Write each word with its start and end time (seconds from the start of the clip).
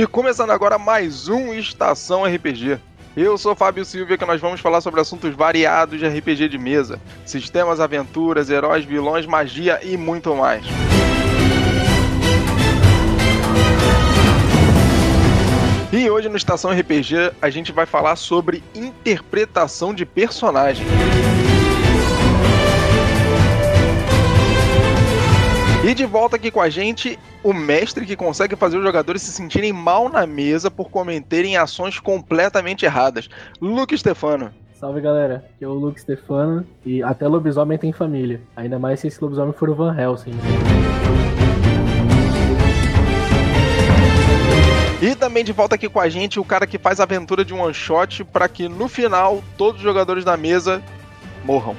E 0.00 0.06
começando 0.06 0.48
agora 0.48 0.78
mais 0.78 1.28
um 1.28 1.52
Estação 1.52 2.24
RPG. 2.24 2.78
Eu 3.14 3.36
sou 3.36 3.54
Fábio 3.54 3.84
Silva 3.84 4.16
que 4.16 4.24
nós 4.24 4.40
vamos 4.40 4.58
falar 4.58 4.80
sobre 4.80 4.98
assuntos 4.98 5.34
variados 5.34 5.98
de 5.98 6.08
RPG 6.08 6.48
de 6.48 6.56
mesa, 6.56 6.98
sistemas, 7.26 7.80
aventuras, 7.80 8.48
heróis, 8.48 8.82
vilões, 8.82 9.26
magia 9.26 9.78
e 9.82 9.98
muito 9.98 10.34
mais. 10.34 10.64
E 15.92 16.08
hoje 16.08 16.30
no 16.30 16.36
Estação 16.38 16.70
RPG 16.70 17.32
a 17.42 17.50
gente 17.50 17.70
vai 17.70 17.84
falar 17.84 18.16
sobre 18.16 18.64
interpretação 18.74 19.92
de 19.92 20.06
personagem. 20.06 20.86
E 25.90 25.94
de 25.94 26.06
volta 26.06 26.36
aqui 26.36 26.52
com 26.52 26.60
a 26.60 26.70
gente, 26.70 27.18
o 27.42 27.52
mestre 27.52 28.06
que 28.06 28.14
consegue 28.14 28.54
fazer 28.54 28.78
os 28.78 28.84
jogadores 28.84 29.22
se 29.22 29.32
sentirem 29.32 29.72
mal 29.72 30.08
na 30.08 30.24
mesa 30.24 30.70
por 30.70 30.88
cometerem 30.88 31.56
ações 31.56 31.98
completamente 31.98 32.84
erradas. 32.84 33.28
Luke 33.60 33.98
Stefano. 33.98 34.52
Salve 34.72 35.00
galera, 35.00 35.44
aqui 35.52 35.64
é 35.64 35.66
o 35.66 35.72
Luke 35.72 36.00
Stefano 36.00 36.64
e 36.86 37.02
até 37.02 37.26
lobisomem 37.26 37.76
tem 37.76 37.92
família. 37.92 38.40
Ainda 38.54 38.78
mais 38.78 39.00
se 39.00 39.08
esse 39.08 39.20
lobisomem 39.20 39.52
for 39.52 39.68
o 39.68 39.74
Van 39.74 39.92
Helsing. 39.98 40.30
E 45.02 45.16
também 45.16 45.42
de 45.42 45.50
volta 45.50 45.74
aqui 45.74 45.88
com 45.88 45.98
a 45.98 46.08
gente 46.08 46.38
o 46.38 46.44
cara 46.44 46.68
que 46.68 46.78
faz 46.78 47.00
a 47.00 47.02
aventura 47.02 47.44
de 47.44 47.52
um 47.52 47.62
one 47.62 47.74
shot 47.74 48.22
para 48.22 48.48
que 48.48 48.68
no 48.68 48.86
final 48.86 49.42
todos 49.58 49.80
os 49.80 49.84
jogadores 49.84 50.24
da 50.24 50.36
mesa 50.36 50.80
morram. 51.44 51.74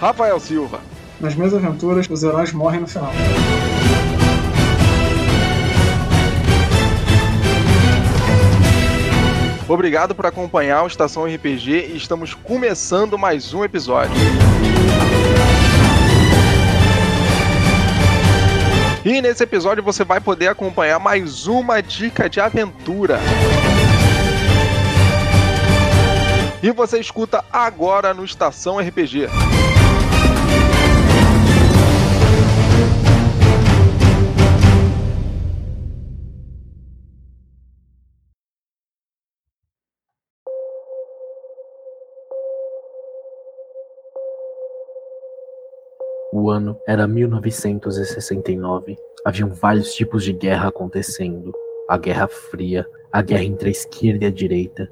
Rafael 0.00 0.40
Silva. 0.40 0.80
Nas 1.22 1.36
minhas 1.36 1.54
aventuras, 1.54 2.08
os 2.10 2.24
heróis 2.24 2.52
morrem 2.52 2.80
no 2.80 2.88
final. 2.88 3.12
Obrigado 9.68 10.16
por 10.16 10.26
acompanhar 10.26 10.82
o 10.82 10.88
Estação 10.88 11.24
RPG 11.24 11.92
e 11.92 11.96
estamos 11.96 12.34
começando 12.34 13.16
mais 13.16 13.54
um 13.54 13.62
episódio. 13.62 14.12
E 19.04 19.22
nesse 19.22 19.44
episódio 19.44 19.82
você 19.82 20.04
vai 20.04 20.20
poder 20.20 20.48
acompanhar 20.48 20.98
mais 20.98 21.46
uma 21.46 21.80
dica 21.80 22.28
de 22.28 22.40
aventura. 22.40 23.20
E 26.60 26.72
você 26.72 26.98
escuta 26.98 27.44
agora 27.52 28.12
no 28.12 28.24
Estação 28.24 28.78
RPG. 28.78 29.28
O 46.42 46.50
ano 46.50 46.76
era 46.88 47.06
1969. 47.06 48.98
Haviam 49.24 49.50
vários 49.50 49.94
tipos 49.94 50.24
de 50.24 50.32
guerra 50.32 50.70
acontecendo: 50.70 51.52
a 51.88 51.96
Guerra 51.96 52.26
Fria, 52.26 52.84
a 53.12 53.22
guerra 53.22 53.44
entre 53.44 53.68
a 53.68 53.70
esquerda 53.70 54.24
e 54.24 54.26
a 54.26 54.30
direita 54.32 54.90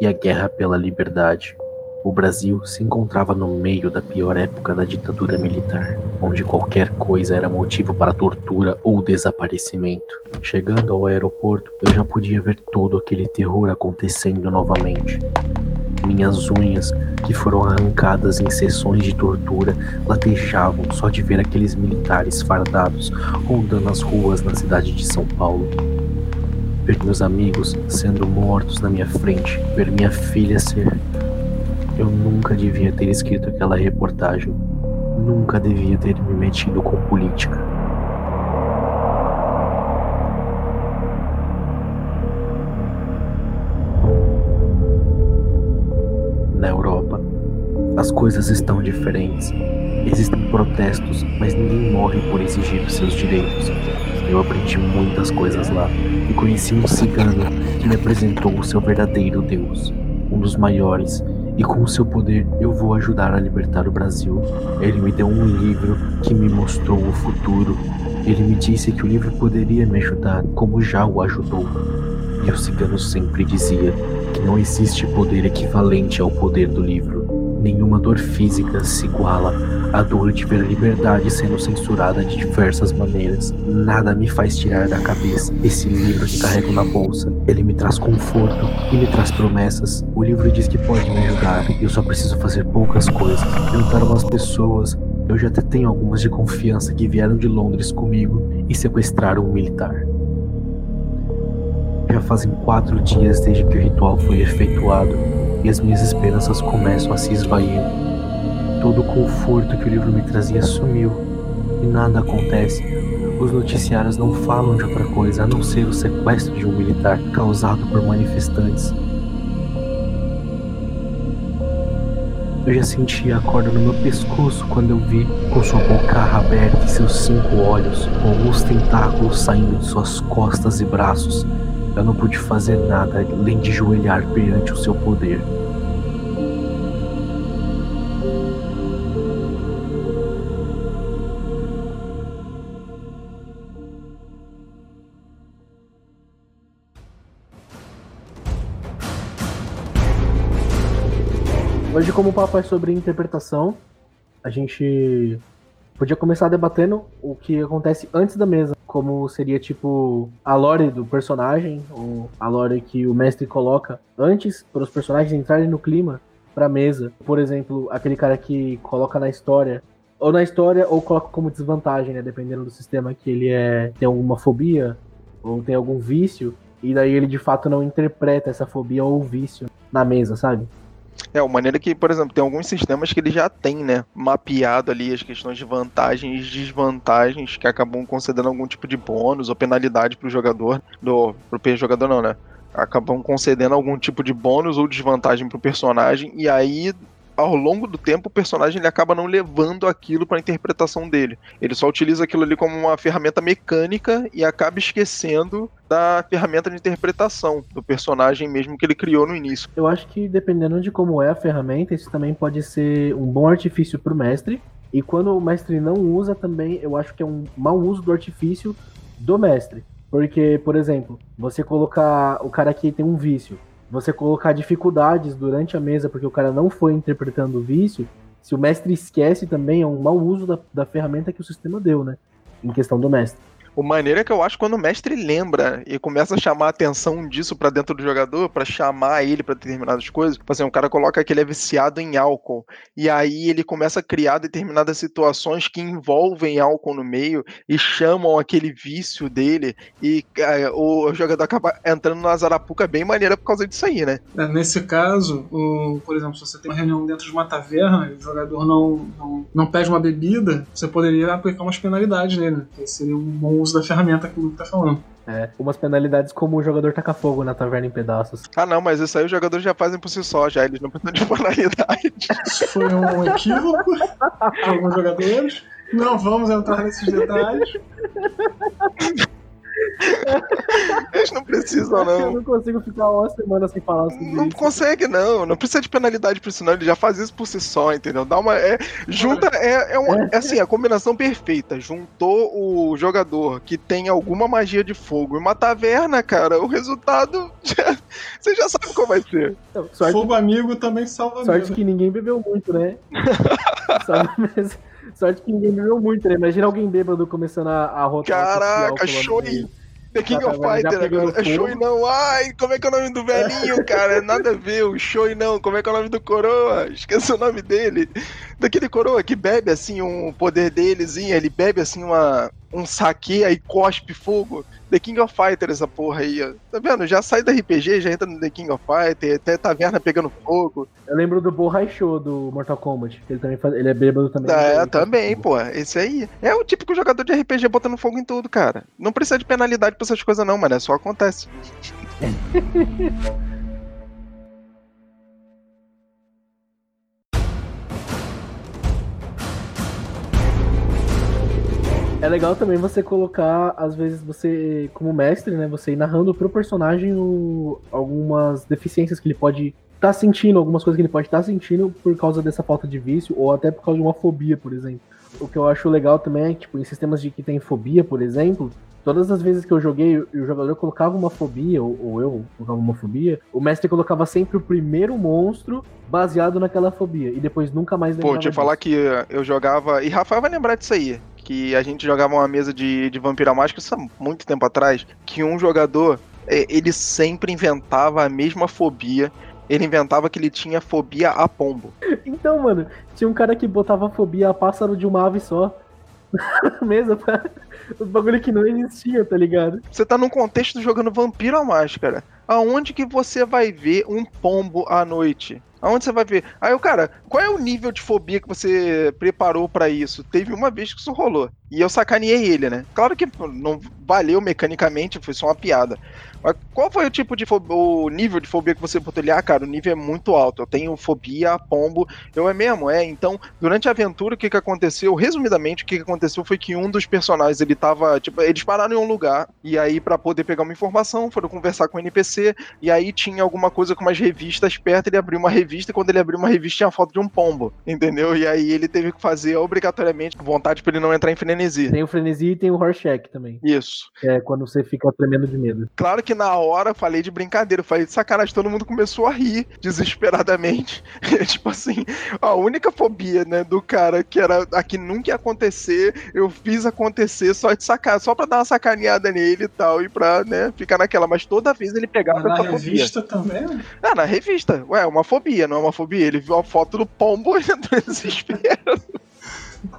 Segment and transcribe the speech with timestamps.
[0.00, 1.56] e a guerra pela liberdade.
[2.04, 7.34] O Brasil se encontrava no meio da pior época da ditadura militar, onde qualquer coisa
[7.34, 10.22] era motivo para tortura ou desaparecimento.
[10.42, 15.18] Chegando ao aeroporto, eu já podia ver todo aquele terror acontecendo novamente.
[16.06, 16.92] Minhas unhas,
[17.26, 19.76] que foram arrancadas em sessões de tortura,
[20.06, 23.10] latejavam só de ver aqueles militares fardados
[23.46, 25.68] rondando as ruas na cidade de São Paulo.
[26.84, 30.92] Ver meus amigos sendo mortos na minha frente, ver minha filha ser.
[31.96, 34.54] Eu nunca devia ter escrito aquela reportagem.
[35.18, 37.73] Nunca devia ter me metido com política.
[48.14, 49.52] Coisas estão diferentes.
[50.06, 53.70] Existem protestos, mas ninguém morre por exigir os seus direitos.
[54.28, 55.88] Eu aprendi muitas coisas lá
[56.30, 57.44] e conheci um cigano
[57.80, 59.92] que me apresentou o seu verdadeiro Deus,
[60.30, 61.22] um dos maiores,
[61.56, 64.42] e com o seu poder eu vou ajudar a libertar o Brasil.
[64.80, 67.76] Ele me deu um livro que me mostrou o futuro.
[68.24, 71.66] Ele me disse que o livro poderia me ajudar, como já o ajudou.
[72.46, 73.92] E o cigano sempre dizia
[74.32, 77.13] que não existe poder equivalente ao poder do livro.
[77.64, 79.54] Nenhuma dor física se iguala
[79.90, 83.54] à dor de ver a liberdade sendo censurada de diversas maneiras.
[83.66, 87.32] Nada me faz tirar da cabeça esse livro que carrego na bolsa.
[87.48, 90.04] Ele me traz conforto e me traz promessas.
[90.14, 93.40] O livro diz que pode me ajudar eu só preciso fazer poucas coisas.
[93.72, 94.98] Juntar umas pessoas.
[95.26, 99.54] Eu já até tenho algumas de confiança que vieram de Londres comigo e sequestraram um
[99.54, 100.04] militar.
[102.10, 105.33] Já fazem quatro dias desde que o ritual foi efetuado
[105.64, 107.80] e as minhas esperanças começam a se esvair.
[108.82, 111.10] Todo o conforto que o livro me trazia sumiu
[111.82, 112.84] e nada acontece.
[113.40, 117.18] Os noticiários não falam de outra coisa a não ser o sequestro de um militar
[117.32, 118.94] causado por manifestantes.
[122.66, 126.84] Eu já sentia a corda no meu pescoço quando eu vi, com sua boca aberta
[126.84, 131.46] e seus cinco olhos, alguns tentáculos saindo de suas costas e braços,
[131.96, 135.40] eu não pude fazer nada além de joelhar perante o seu poder.
[151.94, 153.76] Hoje, como o papo é sobre interpretação,
[154.42, 155.38] a gente
[155.98, 161.04] podia começar debatendo o que acontece antes da mesa, como seria tipo a lore do
[161.04, 166.20] personagem, ou a lore que o mestre coloca antes para os personagens entrarem no clima
[166.54, 167.12] para a mesa.
[167.24, 169.82] Por exemplo, aquele cara que coloca na história
[170.18, 174.06] ou na história ou coloca como desvantagem, né, dependendo do sistema que ele é tem
[174.06, 174.96] alguma fobia
[175.42, 179.66] ou tem algum vício e daí ele de fato não interpreta essa fobia ou vício
[179.92, 180.66] na mesa, sabe?
[181.32, 184.04] É, a maneira que, por exemplo, tem alguns sistemas que ele já tem, né?
[184.14, 189.48] Mapeado ali as questões de vantagens e desvantagens que acabam concedendo algum tipo de bônus
[189.48, 190.80] ou penalidade pro jogador.
[191.02, 192.36] Do, pro jogador não, né?
[192.72, 196.32] Acabam concedendo algum tipo de bônus ou desvantagem pro personagem.
[196.36, 196.92] E aí
[197.36, 201.38] ao longo do tempo, o personagem ele acaba não levando aquilo para a interpretação dele.
[201.60, 206.76] Ele só utiliza aquilo ali como uma ferramenta mecânica e acaba esquecendo da ferramenta de
[206.76, 209.68] interpretação do personagem mesmo que ele criou no início.
[209.76, 213.48] Eu acho que dependendo de como é a ferramenta, isso também pode ser um bom
[213.48, 214.60] artifício para o mestre.
[214.92, 218.12] E quando o mestre não usa também, eu acho que é um mau uso do
[218.12, 218.76] artifício
[219.18, 219.82] do mestre.
[220.10, 223.58] Porque, por exemplo, você colocar o cara que tem um vício,
[223.94, 228.06] você colocar dificuldades durante a mesa porque o cara não foi interpretando o vício,
[228.42, 231.80] se o mestre esquece também, é um mau uso da, da ferramenta que o sistema
[231.80, 232.18] deu, né?
[232.62, 233.40] Em questão do mestre.
[233.76, 236.68] O maneiro é que eu acho quando o mestre lembra e começa a chamar a
[236.70, 240.36] atenção disso para dentro do jogador, para chamar ele para determinadas coisas.
[240.36, 242.64] Tipo assim, o cara coloca que ele é viciado em álcool
[242.96, 248.38] e aí ele começa a criar determinadas situações que envolvem álcool no meio e chamam
[248.38, 253.66] aquele vício dele e é, o jogador acaba entrando na zarapuca bem maneira por causa
[253.66, 254.20] disso aí, né?
[254.36, 258.08] É, nesse caso, o, por exemplo, se você tem uma reunião dentro de uma taverna
[258.12, 262.56] e o jogador não, não, não pede uma bebida, você poderia aplicar umas penalidades nele,
[262.56, 262.66] né?
[262.76, 265.02] Que seria um bom uso da ferramenta que o Luke tá falando.
[265.26, 268.42] É, umas penalidades como o jogador taca fogo na taverna em pedaços.
[268.54, 270.64] Ah, não, mas isso aí os jogadores já fazem por si só, já.
[270.64, 272.12] Eles não precisam de penalidade.
[272.46, 275.64] Isso foi um equívoco de alguns jogadores.
[275.92, 277.72] Não vamos entrar nesses detalhes.
[281.12, 282.20] Eles não precisam, não.
[282.20, 284.56] Eu não consigo ficar uma semana sem falar sobre Não isso.
[284.56, 285.46] consegue, não.
[285.46, 286.72] Não precisa de penalidade pra isso, não.
[286.72, 288.24] Ele já faz isso por si só, entendeu?
[288.24, 288.56] Dá uma.
[288.56, 288.78] É,
[289.08, 289.48] junta.
[289.54, 291.80] É, é, uma, é assim, a combinação perfeita.
[291.80, 296.60] Juntou o jogador que tem alguma magia de fogo e uma taverna, cara.
[296.60, 297.50] O resultado.
[297.64, 297.96] Já,
[298.40, 299.56] você já sabe qual vai ser.
[299.74, 302.96] Não, sorte, Fogo amigo também salva a sorte que ninguém bebeu muito, né?
[304.56, 304.78] Mesmo.
[305.14, 306.34] Sorte que ninguém bebeu muito, né?
[306.34, 308.58] Imagina alguém bêbado começando a, a rotar.
[308.58, 309.42] Caraca, show.
[310.14, 311.40] The King of tá- já Fighter agora.
[311.40, 311.74] É fogo.
[311.74, 312.06] não.
[312.06, 314.20] Ai, como é que é o nome do velhinho, cara?
[314.22, 314.84] Nada a ver.
[314.84, 315.58] O show não.
[315.58, 316.86] Como é que é o nome do coroa?
[316.88, 318.08] Esqueci o nome dele.
[318.58, 321.34] Daquele coroa que bebe assim um poder delezinho.
[321.34, 324.64] Ele bebe assim uma, um saque aí cospe fogo.
[324.94, 326.52] The King of Fighter, essa porra aí, ó.
[326.70, 327.04] Tá vendo?
[327.04, 330.86] Já sai da RPG, já entra no The King of Fighter, até taverna pegando fogo.
[331.08, 333.20] Eu lembro do Borrai Show do Mortal Kombat.
[333.26, 334.54] que Ele, também faz, ele é bêbado também.
[334.54, 335.58] É, faz também, pô.
[335.58, 336.28] Esse aí.
[336.40, 338.84] É o típico jogador de RPG botando fogo em tudo, cara.
[338.96, 340.76] Não precisa de penalidade pra essas coisas, não, mano.
[340.76, 341.48] É só acontece.
[352.24, 355.68] É legal também você colocar, às vezes, você, como mestre, né?
[355.68, 360.96] Você ir narrando pro personagem o- algumas deficiências que ele pode estar sentindo, algumas coisas
[360.96, 363.98] que ele pode estar sentindo por causa dessa falta de vício, ou até por causa
[363.98, 365.00] de uma fobia, por exemplo.
[365.38, 368.02] O que eu acho legal também é que, tipo, em sistemas de que tem fobia,
[368.02, 368.70] por exemplo,
[369.04, 372.44] todas as vezes que eu joguei e o jogador colocava uma fobia, ou, ou eu
[372.56, 377.70] colocava uma fobia, o mestre colocava sempre o primeiro monstro baseado naquela fobia, e depois
[377.70, 378.88] nunca mais Pô, lembrava te falar disso.
[379.28, 380.02] que eu jogava.
[380.02, 381.20] E Rafael vai lembrar disso aí.
[381.44, 385.06] Que a gente jogava uma mesa de, de Vampira Mágica, isso há muito tempo atrás.
[385.24, 389.30] Que um jogador, é, ele sempre inventava a mesma fobia.
[389.68, 391.92] Ele inventava que ele tinha fobia a pombo.
[392.26, 395.78] Então, mano, tinha um cara que botava fobia a pássaro de uma ave só.
[396.82, 397.44] Mesa, pra...
[397.98, 399.80] os bagulho que não existia, tá ligado?
[399.90, 402.24] Você tá num contexto jogando Vampiro à Máscara.
[402.46, 405.62] Aonde que você vai ver um pombo à noite?
[405.84, 406.44] Aonde você vai ver?
[406.60, 410.24] Aí o cara, qual é o nível de fobia que você preparou pra isso?
[410.24, 411.50] Teve uma vez que isso rolou.
[411.70, 412.86] E eu sacaneei ele, né?
[412.94, 415.98] Claro que não valeu mecanicamente, foi só uma piada.
[416.42, 419.30] Mas qual foi o tipo de fobia, o nível de fobia que você botou ali?
[419.30, 420.62] Ah, cara, o nível é muito alto.
[420.62, 422.06] Eu tenho fobia a pombo.
[422.34, 423.04] Eu é mesmo, é.
[423.04, 425.14] Então, durante a aventura, o que que aconteceu?
[425.14, 428.94] Resumidamente, o que que aconteceu foi que um dos personagens, ele tava, tipo, eles pararam
[428.94, 432.54] em um lugar e aí pra poder pegar uma informação, foram conversar com o NPC
[432.80, 436.10] e aí tinha alguma coisa com umas revistas perto, ele abriu uma revista e quando
[436.10, 438.36] ele abriu uma revista tinha a foto de um pombo, entendeu?
[438.36, 441.90] E aí ele teve que fazer obrigatoriamente vontade pra ele não entrar em frenesi.
[441.90, 443.60] Tem o frenesi e tem o Rorschach também.
[443.62, 444.10] Isso.
[444.22, 445.88] É quando você fica tremendo de medo.
[445.94, 449.26] Claro que na hora eu falei de brincadeira, eu falei de sacanagem, todo mundo começou
[449.26, 451.02] a rir desesperadamente.
[451.46, 452.04] tipo assim,
[452.40, 456.86] a única fobia, né, do cara que era a que nunca ia acontecer, eu fiz
[456.86, 460.72] acontecer só de sacar, só pra dar uma sacaneada nele e tal, e pra, né,
[460.76, 461.26] ficar naquela.
[461.26, 462.90] Mas toda vez ele pegava Mas na essa fobia.
[462.90, 463.64] revista também.
[464.02, 464.84] Ah, na revista.
[464.88, 466.26] Ué, é uma fobia, não é uma fobia.
[466.26, 469.00] Ele viu a foto do pombo e entrou em desespero.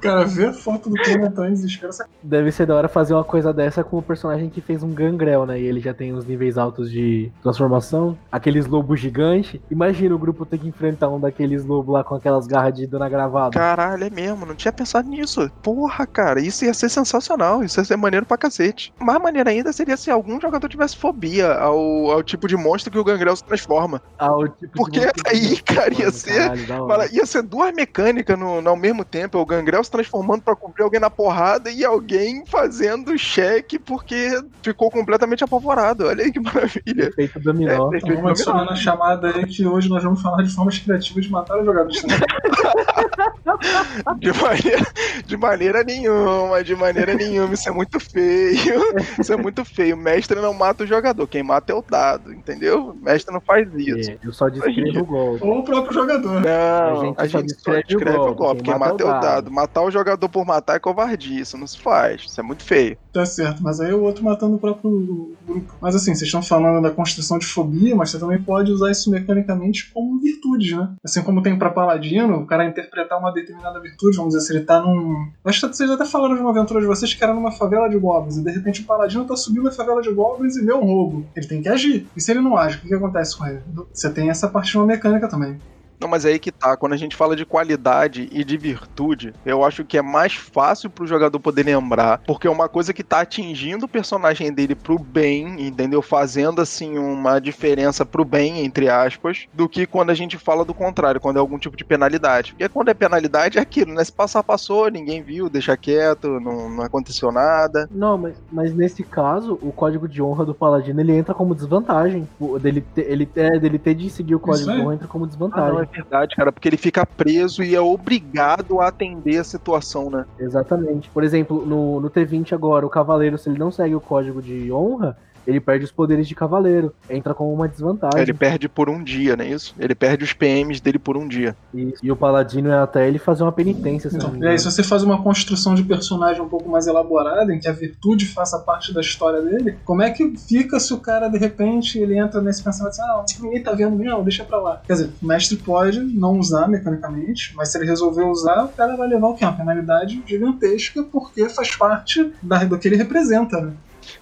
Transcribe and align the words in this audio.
Cara 0.02 0.26
vê 0.26 0.46
a 0.48 0.54
foto 0.54 0.90
do 0.90 0.96
tá 1.34 1.48
em 1.48 1.54
desespero. 1.54 1.92
Deve 2.22 2.52
ser 2.52 2.66
da 2.66 2.76
hora 2.76 2.88
fazer 2.88 3.14
uma 3.14 3.24
coisa 3.24 3.54
dessa 3.54 3.84
com 3.84 3.98
o 3.98 4.02
personagem 4.02 4.50
que 4.50 4.62
fez 4.62 4.84
um 4.84 4.94
gangrel, 4.94 5.46
né? 5.46 5.60
E 5.60 5.66
ele 5.66 5.80
já 5.80 5.94
tem 5.94 6.14
uns 6.14 6.26
níveis 6.26 6.58
altos 6.58 6.92
de 6.92 7.32
transformação. 7.42 8.18
Aqueles 8.32 8.66
lobos 8.66 9.00
gigantes. 9.00 9.60
Imagina 9.70 10.16
o 10.16 10.20
grupo 10.20 10.46
ter 10.46 10.58
que 10.58 10.68
enfrentar 10.68 11.10
um 11.10 11.20
daqueles 11.20 11.66
lobos 11.66 11.94
lá 11.94 12.04
com 12.04 12.16
aquelas 12.16 12.48
garras 12.48 12.74
de 12.74 12.88
dona 12.88 13.10
gravada. 13.10 13.52
Caralho, 13.52 14.04
é 14.04 14.10
mesmo, 14.10 14.46
não 14.46 14.56
tinha 14.56 14.72
pensado 14.72 15.10
nisso. 15.10 15.50
Porra, 15.62 16.06
cara, 16.06 16.40
isso 16.40 16.66
ia 16.66 16.74
ser 16.74 16.90
sensacional, 16.90 17.64
isso 17.64 17.80
ia 17.80 17.84
ser 17.84 17.98
maneiro 17.98 18.26
pra 18.26 18.38
cacete. 18.38 18.94
Mais 19.00 19.22
maneiro 19.22 19.50
ainda 19.50 19.74
seria 19.74 19.98
se 19.98 20.12
algum 20.12 20.40
jogador 20.40 20.68
tivesse 20.68 20.96
fobia 20.98 21.54
ao, 21.54 22.12
ao 22.12 22.24
tipo 22.24 22.48
de 22.48 22.56
monstro 22.56 22.92
que 22.92 23.00
o 23.00 23.04
gangrel 23.04 23.36
se 23.36 23.44
transforma. 23.44 24.02
Ao 24.18 24.48
tipo 24.48 24.78
Porque 24.78 25.00
aí, 25.28 25.58
cara, 25.62 25.94
ia 25.94 26.12
ser. 26.12 26.52
caralho, 26.88 27.14
ia 27.14 27.26
ser 27.26 27.42
duas 27.42 27.74
mecânicas 27.74 28.38
no, 28.38 28.62
no 28.62 28.70
ao 28.70 28.76
mesmo 28.76 29.06
tempo, 29.06 29.40
o 29.40 29.46
Gangrel 29.46 29.75
se 29.84 29.92
transformando 29.92 30.42
pra 30.42 30.56
cobrir 30.56 30.84
alguém 30.84 31.00
na 31.00 31.10
porrada 31.10 31.70
e 31.70 31.84
alguém 31.86 32.44
fazendo 32.46 33.18
cheque 33.18 33.78
porque 33.80 34.42
ficou 34.62 34.90
completamente 34.92 35.44
apavorado. 35.44 36.08
Olha 36.08 36.24
aí 36.24 36.32
que 36.32 36.40
maravilha. 36.40 37.10
Efeito 37.10 37.40
dominó. 37.40 37.94
É, 37.94 37.98
Então 37.98 38.16
vamos 38.16 38.32
adicionar 38.32 38.66
na 38.66 38.76
chamada 38.76 39.30
aí 39.30 39.46
que 39.46 39.66
hoje 39.66 39.90
nós 39.90 40.04
vamos 40.04 40.22
falar 40.22 40.44
de 40.44 40.54
formas 40.54 40.78
criativas 40.80 41.26
de 41.26 41.32
matar 41.32 41.60
os 41.60 41.66
jogadores. 41.66 42.02
De 44.20 44.32
maneira, 44.34 44.86
de 45.26 45.38
maneira 45.38 45.84
nenhuma, 45.84 46.64
de 46.64 46.76
maneira 46.76 47.14
nenhuma. 47.14 47.54
Isso 47.54 47.70
é 47.70 47.72
muito 47.72 48.00
feio. 48.00 48.82
Isso 49.20 49.32
é 49.34 49.38
muito 49.38 49.64
feio. 49.64 49.96
O 49.96 50.00
mestre 50.00 50.40
não 50.40 50.54
mata 50.54 50.84
o 50.84 50.88
jogador, 50.88 51.28
quem 51.28 51.44
mata 51.44 51.72
é 51.72 51.76
o 51.76 51.82
dado, 51.82 52.34
entendeu? 52.34 52.90
O 52.90 52.96
mestre 52.96 53.34
não 53.34 53.42
faz 53.42 53.68
isso. 53.76 54.12
É, 54.12 54.18
eu 54.24 54.34
só 54.34 54.50
descrevo 54.50 55.00
o 55.02 55.06
golpe. 55.06 55.44
Ou 55.46 55.60
o 55.60 55.64
próprio 55.64 55.94
jogador. 55.94 56.42
Não, 56.42 57.02
A 57.02 57.06
gente 57.06 57.16
a 57.20 57.30
só 57.30 57.40
gente 57.40 57.54
só 57.62 57.82
descreve 57.82 57.82
o 57.82 57.88
descreve 57.88 58.18
o 58.18 58.36
golpe, 58.36 58.36
golpe. 58.36 58.64
quem 58.64 58.74
Quem 58.74 58.80
mata 58.80 59.04
é 59.04 59.06
é 59.06 59.10
o 59.10 59.10
o 59.10 59.20
dado. 59.20 59.52
Matar 59.66 59.82
o 59.82 59.90
jogador 59.90 60.30
por 60.30 60.46
matar 60.46 60.76
é 60.76 60.80
covardia. 60.80 61.42
Isso 61.42 61.58
não 61.58 61.66
se 61.66 61.80
faz. 61.80 62.22
Isso 62.22 62.40
é 62.40 62.44
muito 62.44 62.64
feio. 62.64 62.96
Tá 63.12 63.26
certo, 63.26 63.64
mas 63.64 63.80
aí 63.80 63.92
o 63.92 64.04
outro 64.04 64.24
matando 64.24 64.58
o 64.58 64.60
próprio 64.60 65.36
grupo. 65.44 65.74
Mas 65.82 65.96
assim, 65.96 66.14
vocês 66.14 66.28
estão 66.28 66.44
falando 66.44 66.84
da 66.84 66.92
construção 66.92 67.40
de 67.40 67.48
fobia, 67.48 67.96
mas 67.96 68.12
você 68.12 68.20
também 68.20 68.40
pode 68.40 68.72
usar 68.72 68.92
isso 68.92 69.10
mecanicamente 69.10 69.90
como 69.92 70.20
virtude, 70.20 70.76
né? 70.76 70.92
Assim 71.04 71.24
como 71.24 71.42
tem 71.42 71.58
pra 71.58 71.72
paladino, 71.72 72.38
o 72.38 72.46
cara 72.46 72.64
interpretar 72.64 73.18
uma 73.18 73.32
determinada 73.32 73.82
virtude, 73.82 74.18
vamos 74.18 74.36
dizer, 74.36 74.46
se 74.46 74.54
ele 74.54 74.66
tá 74.66 74.80
num. 74.80 75.32
Acho 75.44 75.68
que 75.68 75.76
vocês 75.76 75.90
até 75.90 76.06
falaram 76.06 76.36
de 76.36 76.42
uma 76.42 76.52
aventura 76.52 76.80
de 76.80 76.86
vocês 76.86 77.12
que 77.12 77.24
era 77.24 77.34
numa 77.34 77.52
favela 77.52 77.90
de 77.90 77.98
goblins, 77.98 78.38
e 78.38 78.44
de 78.44 78.52
repente 78.52 78.82
o 78.82 78.86
paladino 78.86 79.26
tá 79.26 79.36
subindo 79.36 79.68
a 79.68 79.72
favela 79.72 80.00
de 80.00 80.14
goblins 80.14 80.58
e 80.58 80.64
vê 80.64 80.74
um 80.74 80.86
roubo. 80.86 81.26
Ele 81.36 81.48
tem 81.48 81.64
que 81.64 81.70
agir. 81.70 82.08
E 82.16 82.22
se 82.22 82.30
ele 82.30 82.42
não 82.42 82.56
age, 82.56 82.78
o 82.78 82.82
que, 82.82 82.88
que 82.88 82.94
acontece 82.94 83.36
com 83.36 83.48
ele? 83.48 83.62
Você 83.92 84.12
tem 84.12 84.30
essa 84.30 84.48
parte 84.48 84.70
de 84.70 84.78
uma 84.78 84.86
mecânica 84.86 85.28
também. 85.28 85.60
Não, 86.00 86.08
mas 86.08 86.26
aí 86.26 86.40
que 86.40 86.52
tá. 86.52 86.76
Quando 86.78 86.94
a 86.94 86.98
gente 86.98 87.16
fala 87.16 87.36
de 87.36 87.46
qualidade 87.46 88.30
e 88.32 88.44
de 88.44 88.58
virtude, 88.58 89.34
eu 89.46 89.64
acho 89.64 89.84
que 89.86 89.98
é 89.98 90.02
mais 90.02 90.34
fácil 90.34 90.90
pro 90.90 91.08
jogador 91.08 91.40
poder 91.40 91.66
lembrar, 91.66 92.22
porque 92.26 92.48
é 92.48 92.52
uma 92.52 92.68
coisa 92.70 92.94
que 92.94 93.04
tá 93.04 93.22
atingindo 93.22 93.86
o 93.86 93.90
personagem 93.90 94.52
dele 94.52 94.76
pro 94.76 94.98
bem, 95.00 95.68
entendeu? 95.68 96.02
Fazendo 96.02 96.62
assim 96.62 96.98
uma 96.98 97.40
diferença 97.40 98.06
pro 98.06 98.26
bem, 98.26 98.66
entre 98.66 98.90
aspas, 98.90 99.48
do 99.54 99.68
que 99.70 99.86
quando 99.86 100.10
a 100.10 100.14
gente 100.14 100.38
fala 100.38 100.66
do 100.66 100.74
contrário, 100.74 101.22
quando 101.22 101.38
é 101.38 101.40
algum 101.40 101.58
tipo 101.58 101.78
de 101.78 101.86
penalidade. 101.86 102.52
Porque 102.52 102.70
quando 102.70 102.90
é 102.90 102.94
penalidade 102.94 103.58
é 103.58 103.62
aquilo, 103.62 103.94
né? 103.94 104.04
Se 104.04 104.12
passar, 104.12 104.44
passou, 104.44 104.90
ninguém 104.90 105.22
viu, 105.22 105.50
deixa 105.50 105.76
quieto, 105.78 106.40
não, 106.40 106.70
não 106.70 106.84
aconteceu 106.84 107.32
nada. 107.32 107.88
Não, 107.92 108.18
mas, 108.18 108.36
mas 108.52 108.74
nesse 108.76 109.04
caso, 109.04 109.58
o 109.62 109.72
código 109.72 110.08
de 110.08 110.22
honra 110.22 110.46
do 110.46 110.54
paladino 110.54 111.00
ele 111.00 111.14
entra 111.14 111.34
como 111.34 111.56
desvantagem. 111.56 112.28
O 112.40 112.60
dele 112.60 112.82
ter, 112.82 113.10
ele, 113.10 113.30
é, 113.36 113.58
dele 113.60 113.80
ter 113.80 113.94
de 113.94 114.10
seguir 114.10 114.36
o 114.36 114.40
código 114.40 114.72
de 114.72 114.82
honra 114.82 114.96
entra 114.96 115.08
como 115.08 115.26
Ah, 115.26 115.28
desvantagem. 115.28 115.74
não, 115.74 115.85
é 115.92 116.02
verdade, 116.02 116.36
cara, 116.36 116.52
porque 116.52 116.68
ele 116.68 116.78
fica 116.78 117.06
preso 117.06 117.64
e 117.64 117.76
é 117.76 117.82
obrigado 117.82 118.82
a 118.82 118.88
atender 118.88 119.38
a 119.38 119.44
situação, 119.44 120.10
né? 120.10 120.26
Exatamente. 120.40 121.10
Por 121.10 121.24
exemplo, 121.24 121.66
no, 121.66 122.00
no 122.00 122.10
T20 122.10 122.54
agora, 122.54 122.86
o 122.86 122.90
cavaleiro, 122.90 123.38
se 123.38 123.50
ele 123.50 123.60
não 123.60 123.72
segue 123.72 123.96
o 123.96 124.02
código 124.02 124.42
de 124.42 124.72
honra, 124.72 125.18
ele 125.46 125.60
perde 125.60 125.86
os 125.86 125.92
poderes 125.92 126.28
de 126.28 126.36
cavaleiro. 126.36 126.94
Entra 127.10 127.34
como 127.34 127.54
uma 127.54 127.68
desvantagem. 127.68 128.20
Ele 128.22 128.34
perde 128.34 128.68
por 128.68 128.90
um 128.90 129.04
dia, 129.04 129.36
não 129.36 129.46
é 129.46 129.50
isso? 129.50 129.76
Ele 129.80 129.96
perde 129.96 130.24
os 130.24 130.34
PMs 130.34 130.82
dele 130.82 131.00
por 131.00 131.18
um 131.18 131.28
dia. 131.28 131.56
Isso. 131.74 132.00
E 132.04 132.12
o 132.12 132.16
paladino 132.16 132.70
é 132.70 132.80
até 132.80 133.08
ele 133.08 133.20
fazer 133.20 133.44
uma 133.44 133.52
penitência. 133.52 134.10
Se 134.10 134.18
não 134.18 134.28
Então, 134.28 134.34
e 134.34 134.36
aí, 134.36 134.40
engano. 134.40 134.60
se 134.60 134.72
você 134.72 134.84
faz 134.84 135.04
uma 135.04 135.22
construção 135.22 135.76
de 135.76 135.84
personagem 135.84 136.42
um 136.42 136.50
pouco 136.50 136.70
mais 136.70 136.88
elaborada, 136.88 137.54
em 137.54 137.60
que 137.60 137.68
a 137.68 137.72
virtude 137.72 138.26
faça 138.26 138.60
parte 138.60 138.94
da 138.94 139.02
história 139.02 139.42
dele, 139.42 139.78
como 139.86 140.02
é 140.02 140.10
que 140.10 140.36
fica 140.38 140.80
se 140.80 140.94
o 140.94 141.00
cara, 141.00 141.28
de 141.28 141.38
repente, 141.38 142.00
ele 142.00 142.18
entra 142.18 142.42
nesse 142.42 142.64
pensamento 142.64 142.94
assim, 142.94 143.02
ah, 143.02 143.24
ninguém 143.42 143.62
tá 143.62 143.74
vendo 143.74 143.96
mesmo, 143.96 144.24
deixa 144.24 144.44
pra 144.44 144.60
lá. 144.60 144.82
Quer 144.86 144.94
dizer, 144.94 145.10
o 145.22 145.26
mestre 145.26 145.58
pode 145.58 146.00
não 146.00 146.40
usar 146.40 146.68
mecanicamente, 146.68 147.54
mas 147.56 147.72
se 147.72 147.78
ele 147.78 147.86
resolver 147.86 148.24
usar, 148.24 148.66
o 148.66 148.70
cara 148.70 148.96
vai 148.96 149.08
levar 149.08 149.28
o 149.28 149.34
quê? 149.36 149.46
Uma 149.46 149.54
penalidade 149.54 150.22
gigantesca, 150.26 151.04
porque 151.04 151.48
faz 151.50 151.76
parte 151.76 152.32
da, 152.42 152.64
do 152.64 152.78
que 152.78 152.88
ele 152.88 152.96
representa, 152.96 153.62
né? 153.62 153.74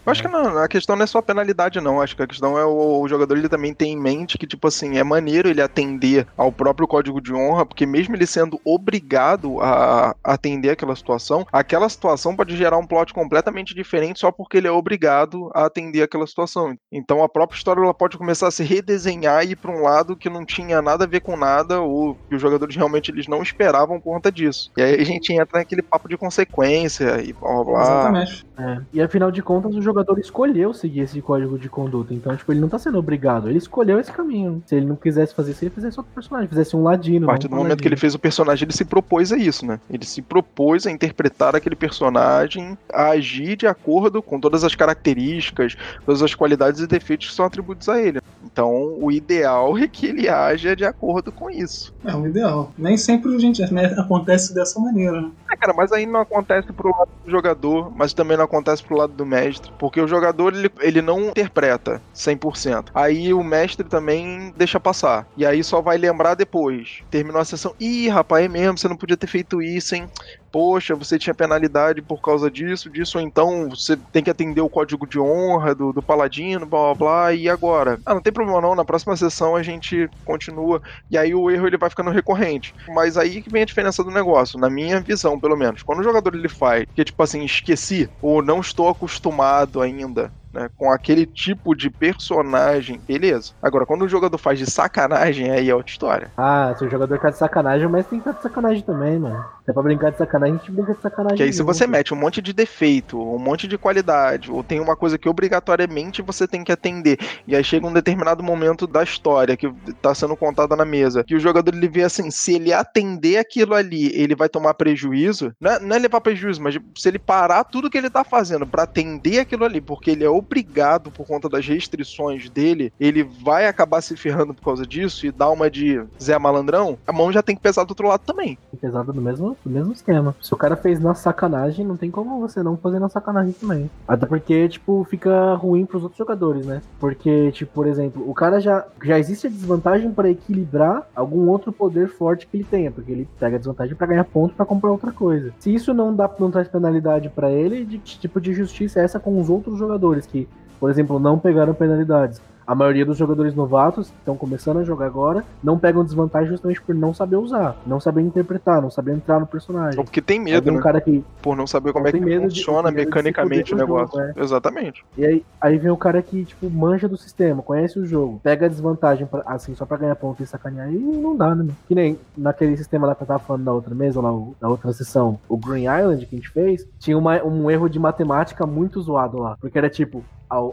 Eu 0.05 0.11
acho 0.11 0.21
que 0.21 0.27
não, 0.27 0.57
a 0.57 0.67
questão 0.67 0.95
não 0.95 1.03
é 1.03 1.07
só 1.07 1.19
a 1.19 1.23
penalidade, 1.23 1.81
não. 1.81 2.01
Acho 2.01 2.15
que 2.15 2.23
a 2.23 2.27
questão 2.27 2.57
é 2.57 2.65
o, 2.65 3.01
o 3.01 3.07
jogador 3.07 3.37
ele 3.37 3.49
também 3.49 3.73
tem 3.73 3.93
em 3.93 3.99
mente 3.99 4.37
que, 4.37 4.47
tipo 4.47 4.67
assim, 4.67 4.97
é 4.97 5.03
maneiro 5.03 5.49
ele 5.49 5.61
atender 5.61 6.27
ao 6.37 6.51
próprio 6.51 6.87
código 6.87 7.21
de 7.21 7.33
honra, 7.33 7.65
porque 7.65 7.85
mesmo 7.85 8.15
ele 8.15 8.25
sendo 8.25 8.59
obrigado 8.65 9.61
a 9.61 10.15
atender 10.23 10.71
aquela 10.71 10.95
situação, 10.95 11.45
aquela 11.51 11.89
situação 11.89 12.35
pode 12.35 12.55
gerar 12.55 12.77
um 12.77 12.87
plot 12.87 13.13
completamente 13.13 13.73
diferente 13.73 14.19
só 14.19 14.31
porque 14.31 14.57
ele 14.57 14.67
é 14.67 14.71
obrigado 14.71 15.49
a 15.53 15.65
atender 15.65 16.01
aquela 16.01 16.27
situação. 16.27 16.75
Então 16.91 17.23
a 17.23 17.29
própria 17.29 17.57
história 17.57 17.81
ela 17.81 17.93
pode 17.93 18.17
começar 18.17 18.47
a 18.47 18.51
se 18.51 18.63
redesenhar 18.63 19.43
e 19.45 19.51
ir 19.51 19.55
pra 19.55 19.71
um 19.71 19.81
lado 19.81 20.15
que 20.15 20.29
não 20.29 20.45
tinha 20.45 20.81
nada 20.81 21.05
a 21.05 21.07
ver 21.07 21.21
com 21.21 21.35
nada, 21.35 21.81
ou 21.81 22.15
que 22.29 22.35
os 22.35 22.41
jogadores 22.41 22.75
realmente 22.75 23.11
eles 23.11 23.27
não 23.27 23.41
esperavam 23.41 23.99
por 23.99 24.13
conta 24.13 24.31
disso. 24.31 24.71
E 24.77 24.81
aí 24.81 25.01
a 25.01 25.03
gente 25.03 25.33
entra 25.33 25.59
naquele 25.59 25.81
papo 25.81 26.07
de 26.07 26.17
consequência 26.17 27.21
e 27.21 27.33
blá 27.33 27.53
blá 27.53 27.63
blá. 27.63 27.81
Exatamente. 27.81 28.45
É. 28.57 28.81
E 28.93 29.01
afinal 29.01 29.31
de 29.31 29.41
contas, 29.41 29.72
o 29.79 29.81
jogador 29.81 30.19
escolheu 30.19 30.73
seguir 30.73 31.01
esse 31.01 31.21
código 31.21 31.57
de 31.57 31.69
conduta. 31.69 32.13
Então, 32.13 32.35
tipo, 32.35 32.51
ele 32.51 32.59
não 32.59 32.69
tá 32.69 32.79
sendo 32.79 32.97
obrigado. 32.97 33.49
Ele 33.49 33.57
escolheu 33.57 33.99
esse 33.99 34.11
caminho. 34.11 34.61
Se 34.65 34.75
ele 34.75 34.85
não 34.85 34.95
quisesse 34.95 35.33
fazer 35.33 35.51
isso, 35.51 35.63
ele 35.63 35.71
fizesse 35.71 35.99
outro 35.99 36.13
personagem. 36.13 36.47
Fizesse 36.47 36.75
um 36.75 36.83
ladino. 36.83 37.25
A 37.25 37.29
partir 37.29 37.47
do 37.47 37.55
um 37.55 37.57
momento 37.57 37.81
que 37.81 37.87
ele 37.87 37.97
fez 37.97 38.13
o 38.15 38.19
personagem, 38.19 38.65
ele 38.65 38.73
se 38.73 38.85
propôs 38.85 39.31
a 39.31 39.37
isso, 39.37 39.65
né? 39.65 39.79
Ele 39.89 40.05
se 40.05 40.21
propôs 40.21 40.85
a 40.85 40.91
interpretar 40.91 41.55
aquele 41.55 41.75
personagem, 41.75 42.77
a 42.91 43.09
agir 43.09 43.55
de 43.55 43.67
acordo 43.67 44.21
com 44.21 44.39
todas 44.39 44.63
as 44.63 44.75
características, 44.75 45.75
todas 46.05 46.21
as 46.21 46.33
qualidades 46.35 46.81
e 46.81 46.87
defeitos 46.87 47.27
que 47.27 47.33
são 47.33 47.45
atribuídos 47.45 47.89
a 47.89 48.01
ele. 48.01 48.19
Então, 48.53 48.99
o 49.01 49.11
ideal 49.11 49.75
é 49.79 49.87
que 49.87 50.05
ele 50.05 50.29
haja 50.29 50.75
de 50.75 50.85
acordo 50.85 51.31
com 51.31 51.49
isso. 51.49 51.91
É 52.05 52.15
o 52.15 52.27
ideal. 52.27 52.71
Nem 52.77 52.95
sempre 52.95 53.35
a 53.35 53.39
gente 53.39 53.61
né, 53.73 53.85
acontece 53.97 54.53
dessa 54.53 54.79
maneira, 54.79 55.21
né? 55.21 55.31
É, 55.51 55.55
cara, 55.55 55.73
mas 55.73 55.91
aí 55.91 56.05
não 56.05 56.21
acontece 56.21 56.71
pro 56.71 56.91
lado 56.91 57.09
do 57.25 57.31
jogador, 57.31 57.91
mas 57.95 58.13
também 58.13 58.37
não 58.37 58.45
acontece 58.45 58.83
pro 58.83 58.95
lado 58.95 59.13
do 59.13 59.25
mestre, 59.25 59.71
porque 59.79 59.99
o 59.99 60.07
jogador 60.07 60.53
ele, 60.53 60.69
ele 60.81 61.01
não 61.01 61.29
interpreta 61.29 61.99
100%. 62.13 62.91
Aí 62.93 63.33
o 63.33 63.43
mestre 63.43 63.87
também 63.87 64.53
deixa 64.55 64.79
passar. 64.79 65.27
E 65.35 65.43
aí 65.47 65.63
só 65.63 65.81
vai 65.81 65.97
lembrar 65.97 66.35
depois. 66.35 67.01
Terminou 67.09 67.41
a 67.41 67.45
sessão, 67.45 67.73
ih, 67.79 68.07
rapaz, 68.07 68.45
é 68.45 68.47
mesmo, 68.47 68.77
você 68.77 68.87
não 68.87 68.95
podia 68.97 69.17
ter 69.17 69.27
feito 69.27 69.63
isso, 69.63 69.95
hein? 69.95 70.07
Poxa, 70.53 70.95
você 70.95 71.17
tinha 71.17 71.33
penalidade 71.33 71.99
por 72.03 72.21
causa 72.21 72.49
disso, 72.51 72.87
disso, 72.87 73.17
ou 73.17 73.23
então 73.23 73.69
você 73.69 73.97
tem 74.11 74.23
que 74.23 74.29
atender 74.29 74.61
o 74.61 74.69
código 74.69 75.07
de 75.07 75.19
honra 75.19 75.73
do, 75.73 75.91
do 75.91 76.03
paladino, 76.03 76.67
blá 76.67 76.93
blá 76.93 76.95
blá, 76.95 77.33
e 77.33 77.49
agora? 77.49 77.99
Ah, 78.05 78.13
não 78.13 78.21
tem 78.21 78.31
problema 78.31 78.61
não, 78.61 78.75
na 78.75 78.85
próxima 78.85 79.17
sessão 79.17 79.55
a 79.55 79.63
gente 79.63 80.07
continua, 80.23 80.79
e 81.09 81.17
aí 81.17 81.33
o 81.33 81.49
erro 81.49 81.65
ele 81.65 81.77
vai 81.79 81.89
ficando 81.89 82.11
recorrente. 82.11 82.71
Mas 82.87 83.17
aí 83.17 83.41
que 83.41 83.49
vem 83.49 83.63
a 83.63 83.65
diferença 83.65 84.03
do 84.03 84.11
negócio, 84.11 84.59
na 84.59 84.69
minha 84.69 85.01
visão, 85.01 85.39
pelo 85.39 85.57
menos. 85.57 85.81
Quando 85.81 85.99
o 86.01 86.03
jogador 86.03 86.35
ele 86.35 86.47
faz, 86.49 86.85
que 86.93 87.03
tipo 87.03 87.23
assim, 87.23 87.43
esqueci, 87.43 88.07
ou 88.21 88.43
não 88.43 88.59
estou 88.61 88.87
acostumado 88.89 89.81
ainda, 89.81 90.31
né, 90.53 90.69
com 90.77 90.91
aquele 90.91 91.25
tipo 91.25 91.75
de 91.75 91.89
personagem, 91.89 93.01
beleza. 93.05 93.53
Agora, 93.61 93.85
quando 93.85 94.03
o 94.03 94.07
jogador 94.07 94.37
faz 94.37 94.59
de 94.59 94.69
sacanagem, 94.69 95.49
aí 95.49 95.69
é 95.69 95.75
outra 95.75 95.91
história. 95.91 96.31
Ah, 96.37 96.73
se 96.77 96.85
o 96.85 96.89
jogador 96.89 97.17
tá 97.19 97.29
de 97.29 97.37
sacanagem, 97.37 97.87
mas 97.87 98.05
tem 98.05 98.19
que 98.19 98.29
estar 98.29 98.37
de 98.37 98.43
sacanagem 98.43 98.83
também, 98.83 99.17
mano. 99.17 99.43
Se 99.65 99.71
é 99.71 99.73
pra 99.73 99.81
brincar 99.81 100.11
de 100.11 100.17
sacanagem, 100.17 100.55
a 100.55 100.57
gente 100.59 100.71
brinca 100.71 100.93
de 100.93 101.01
sacanagem. 101.01 101.37
Que 101.37 101.43
aí, 101.43 101.53
se 101.53 101.63
você 101.63 101.87
mete 101.87 102.13
um 102.13 102.17
monte 102.17 102.41
de 102.41 102.53
defeito, 102.53 103.19
um 103.19 103.39
monte 103.39 103.67
de 103.67 103.77
qualidade, 103.77 104.51
ou 104.51 104.63
tem 104.63 104.79
uma 104.79 104.95
coisa 104.95 105.17
que 105.17 105.27
obrigatoriamente 105.27 106.21
você 106.21 106.47
tem 106.47 106.63
que 106.63 106.71
atender, 106.71 107.17
e 107.47 107.55
aí 107.55 107.63
chega 107.63 107.87
um 107.87 107.93
determinado 107.93 108.43
momento 108.43 108.85
da 108.85 109.03
história 109.03 109.57
que 109.57 109.71
tá 110.01 110.13
sendo 110.13 110.35
contada 110.35 110.75
na 110.75 110.85
mesa, 110.85 111.23
que 111.23 111.35
o 111.35 111.39
jogador 111.39 111.73
ele 111.73 111.87
vê 111.87 112.03
assim: 112.03 112.29
se 112.29 112.55
ele 112.55 112.73
atender 112.73 113.37
aquilo 113.37 113.73
ali, 113.73 114.11
ele 114.13 114.35
vai 114.35 114.49
tomar 114.49 114.73
prejuízo. 114.73 115.53
Não 115.59 115.71
é, 115.71 115.79
não 115.79 115.95
é 115.95 115.99
levar 115.99 116.21
prejuízo, 116.21 116.61
mas 116.61 116.77
se 116.95 117.07
ele 117.07 117.19
parar 117.19 117.63
tudo 117.63 117.89
que 117.89 117.97
ele 117.97 118.09
tá 118.09 118.23
fazendo 118.23 118.67
pra 118.67 118.83
atender 118.83 119.39
aquilo 119.39 119.65
ali, 119.65 119.79
porque 119.79 120.11
ele 120.11 120.23
é 120.23 120.29
obrigado 120.43 121.11
por 121.11 121.25
conta 121.25 121.49
das 121.49 121.65
restrições 121.67 122.49
dele, 122.49 122.93
ele 122.99 123.23
vai 123.23 123.67
acabar 123.67 124.01
se 124.01 124.15
ferrando 124.15 124.53
por 124.53 124.63
causa 124.63 124.85
disso 124.85 125.25
e 125.25 125.31
dar 125.31 125.49
uma 125.49 125.69
de 125.69 126.03
Zé 126.21 126.37
Malandrão, 126.37 126.97
a 127.07 127.13
mão 127.13 127.31
já 127.31 127.41
tem 127.41 127.55
que 127.55 127.61
pesar 127.61 127.83
do 127.83 127.91
outro 127.91 128.07
lado 128.07 128.21
também. 128.25 128.57
Pesado 128.79 129.13
do 129.13 129.21
mesmo, 129.21 129.55
do 129.63 129.69
mesmo 129.69 129.93
esquema. 129.93 130.35
Se 130.41 130.53
o 130.53 130.57
cara 130.57 130.75
fez 130.75 130.99
na 130.99 131.15
sacanagem, 131.15 131.85
não 131.85 131.95
tem 131.95 132.11
como 132.11 132.39
você 132.39 132.61
não 132.61 132.75
fazer 132.75 132.99
na 132.99 133.09
sacanagem 133.09 133.53
também. 133.53 133.89
Até 134.07 134.25
porque, 134.25 134.67
tipo, 134.67 135.05
fica 135.09 135.53
ruim 135.55 135.85
pros 135.85 136.03
outros 136.03 136.17
jogadores, 136.17 136.65
né? 136.65 136.81
Porque, 136.99 137.51
tipo, 137.51 137.71
por 137.73 137.87
exemplo, 137.87 138.29
o 138.29 138.33
cara 138.33 138.59
já, 138.59 138.85
já 139.01 139.17
existe 139.17 139.47
a 139.47 139.49
desvantagem 139.49 140.11
para 140.11 140.29
equilibrar 140.29 141.07
algum 141.15 141.47
outro 141.47 141.71
poder 141.71 142.09
forte 142.09 142.45
que 142.45 142.57
ele 142.57 142.63
tenha, 142.65 142.91
porque 142.91 143.11
ele 143.11 143.27
pega 143.39 143.55
a 143.55 143.59
desvantagem 143.59 143.95
para 143.95 144.07
ganhar 144.07 144.25
ponto 144.25 144.53
para 144.53 144.65
comprar 144.65 144.91
outra 144.91 145.11
coisa. 145.11 145.53
Se 145.59 145.73
isso 145.73 145.93
não 145.93 146.13
dá 146.13 146.29
não 146.39 146.51
traz 146.51 146.67
penalidade 146.67 147.29
para 147.29 147.51
ele, 147.51 147.85
de 147.85 147.97
tipo 147.97 148.41
de 148.41 148.53
justiça 148.53 148.99
é 148.99 149.03
essa 149.03 149.19
com 149.19 149.39
os 149.39 149.49
outros 149.49 149.77
jogadores 149.77 150.25
que, 150.33 150.47
por 150.79 150.89
exemplo, 150.89 151.19
não 151.19 151.39
pegaram 151.39 151.73
penalidades. 151.73 152.41
A 152.65 152.73
maioria 152.75 153.05
dos 153.05 153.17
jogadores 153.17 153.53
novatos 153.53 154.09
que 154.09 154.17
estão 154.17 154.35
começando 154.35 154.77
a 154.77 154.83
jogar 154.83 155.05
agora 155.05 155.43
não 155.63 155.77
pegam 155.77 156.03
desvantagem 156.03 156.49
justamente 156.49 156.81
por 156.81 156.95
não 156.95 157.13
saber 157.13 157.35
usar, 157.35 157.75
não 157.85 157.99
saber 157.99 158.21
interpretar, 158.21 158.81
não 158.81 158.89
saber 158.89 159.13
entrar 159.13 159.39
no 159.39 159.47
personagem. 159.47 159.97
Ou 159.99 160.05
porque 160.05 160.21
tem 160.21 160.39
medo, 160.39 160.71
um 160.71 160.75
né? 160.75 160.81
cara 160.81 161.01
que 161.01 161.23
Por 161.41 161.55
não 161.55 161.67
saber 161.67 161.93
como 161.93 162.07
é 162.07 162.11
que 162.11 162.19
funciona 162.19 162.89
de, 162.89 162.95
mecanicamente 162.95 163.73
o 163.73 163.77
negócio. 163.77 164.19
Jogo, 164.19 164.39
é. 164.39 164.43
Exatamente. 164.43 165.05
E 165.17 165.25
aí, 165.25 165.45
aí 165.59 165.77
vem 165.77 165.91
o 165.91 165.97
cara 165.97 166.21
que, 166.21 166.45
tipo, 166.45 166.69
manja 166.69 167.07
do 167.07 167.17
sistema, 167.17 167.61
conhece 167.61 167.99
o 167.99 168.05
jogo, 168.05 168.39
pega 168.43 168.65
a 168.65 168.69
desvantagem, 168.69 169.25
pra, 169.25 169.43
assim, 169.45 169.75
só 169.75 169.85
pra 169.85 169.97
ganhar 169.97 170.15
ponto 170.15 170.41
e 170.41 170.45
sacanear, 170.45 170.91
e 170.91 170.97
não 170.97 171.35
dá, 171.35 171.53
né? 171.53 171.67
Que 171.87 171.95
nem 171.95 172.17
naquele 172.37 172.77
sistema 172.77 173.07
lá 173.07 173.15
que 173.15 173.23
eu 173.23 173.27
tava 173.27 173.39
falando 173.39 173.65
da 173.65 173.73
outra 173.73 173.93
mesa, 173.93 174.21
lá, 174.21 174.31
da 174.59 174.69
outra 174.69 174.91
sessão, 174.93 175.39
o 175.47 175.57
Green 175.57 175.85
Island 175.85 176.25
que 176.25 176.35
a 176.35 176.39
gente 176.39 176.49
fez, 176.49 176.87
tinha 176.99 177.17
uma, 177.17 177.43
um 177.43 177.69
erro 177.69 177.89
de 177.89 177.99
matemática 177.99 178.65
muito 178.65 179.01
zoado 179.01 179.37
lá. 179.37 179.57
Porque 179.59 179.77
era 179.77 179.89
tipo, 179.89 180.23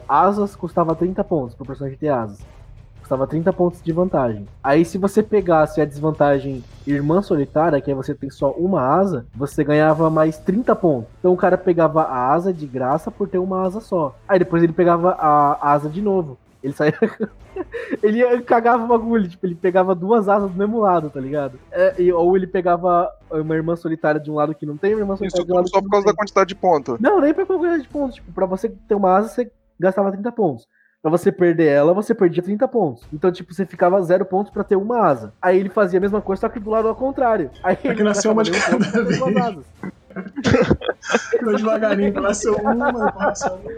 asas 0.09 0.57
custava 0.57 0.95
30 0.95 1.23
pontos 1.25 1.55
pro 1.55 1.67
personagem 1.67 1.99
ter 1.99 2.09
asas. 2.09 2.41
Custava 3.01 3.27
30 3.27 3.53
pontos 3.53 3.83
de 3.83 3.93
vantagem. 3.93 4.47
Aí 4.63 4.85
se 4.85 4.97
você 4.97 5.23
pegasse 5.23 5.81
a 5.81 5.85
desvantagem 5.85 6.63
Irmã 6.87 7.23
Solitária, 7.23 7.81
que 7.81 7.91
aí 7.91 7.97
você 7.97 8.15
tem 8.15 8.31
só 8.31 8.51
uma 8.53 8.81
asa, 8.83 9.27
você 9.35 9.65
ganhava 9.65 10.09
mais 10.09 10.39
30 10.39 10.77
pontos. 10.77 11.11
Então 11.19 11.33
o 11.33 11.37
cara 11.37 11.59
pegava 11.59 12.03
a 12.03 12.33
asa 12.33 12.53
de 12.53 12.67
graça 12.67 13.11
por 13.11 13.29
ter 13.29 13.39
uma 13.39 13.63
asa 13.63 13.81
só. 13.81 14.15
Aí 14.29 14.39
depois 14.39 14.63
ele 14.63 14.73
pegava 14.73 15.11
a 15.13 15.73
asa 15.73 15.89
de 15.89 16.01
novo. 16.01 16.39
Ele 16.63 16.75
saía. 16.75 16.95
ele 18.03 18.43
cagava 18.43 18.85
o 18.85 18.89
bagulho, 18.89 19.29
tipo, 19.29 19.47
ele 19.47 19.55
pegava 19.55 19.95
duas 19.95 20.29
asas 20.29 20.51
do 20.51 20.59
mesmo 20.59 20.79
lado, 20.79 21.11
tá 21.11 21.21
ligado? 21.21 21.59
É, 21.71 22.01
e, 22.01 22.13
ou 22.13 22.37
ele 22.37 22.47
pegava 22.47 23.11
uma 23.31 23.55
irmã 23.55 23.77
solitária 23.77 24.21
de 24.21 24.31
um 24.31 24.35
lado 24.35 24.55
que 24.55 24.67
não 24.67 24.77
tem, 24.77 24.95
uma 24.95 25.01
irmã 25.01 25.17
solitária 25.17 25.43
Isso 25.43 25.49
do 25.49 25.55
lado 25.55 25.69
só 25.69 25.81
por 25.81 25.91
causa 25.91 26.07
da 26.07 26.15
quantidade 26.15 26.49
de 26.49 26.55
pontos. 26.55 26.99
Não, 27.01 27.21
nem 27.21 27.33
por 27.33 27.47
quantidade 27.47 27.83
de 27.83 27.89
pontos. 27.89 28.17
Tipo, 28.17 28.33
pra 28.33 28.47
você 28.47 28.69
ter 28.69 28.95
uma 28.95 29.17
asa, 29.17 29.29
você 29.29 29.51
gastava 29.81 30.13
30 30.13 30.31
pontos. 30.33 30.69
Pra 31.03 31.11
você 31.11 31.33
perder 31.33 31.69
ela, 31.69 31.95
você 31.95 32.15
perdia 32.15 32.43
30 32.43 32.69
pontos. 32.69 33.05
Então, 33.11 33.33
tipo, 33.33 33.55
você 33.55 33.65
ficava 33.65 34.03
zero 34.03 34.25
pontos 34.25 34.53
pra 34.53 34.63
ter 34.63 34.77
uma 34.77 35.01
asa. 35.01 35.33
Aí 35.41 35.59
ele 35.59 35.71
fazia 35.71 35.99
a 35.99 36.01
mesma 36.01 36.21
coisa, 36.21 36.41
só 36.41 36.49
que 36.49 36.61
do 36.61 36.69
lado 36.69 36.89
ao 36.89 36.95
contrário. 36.95 37.51
Aí 37.63 37.77
é 37.83 37.95
que 37.95 38.03
nasceu 38.03 38.33
uma 38.33 38.43
de 38.43 38.51
cada 38.51 38.77
vez. 39.03 39.21
Tô 41.41 41.53
devagarinho, 41.53 42.21
nasceu 42.21 42.55
uma, 42.57 42.75
nasceu 42.75 43.55
uma. 43.55 43.71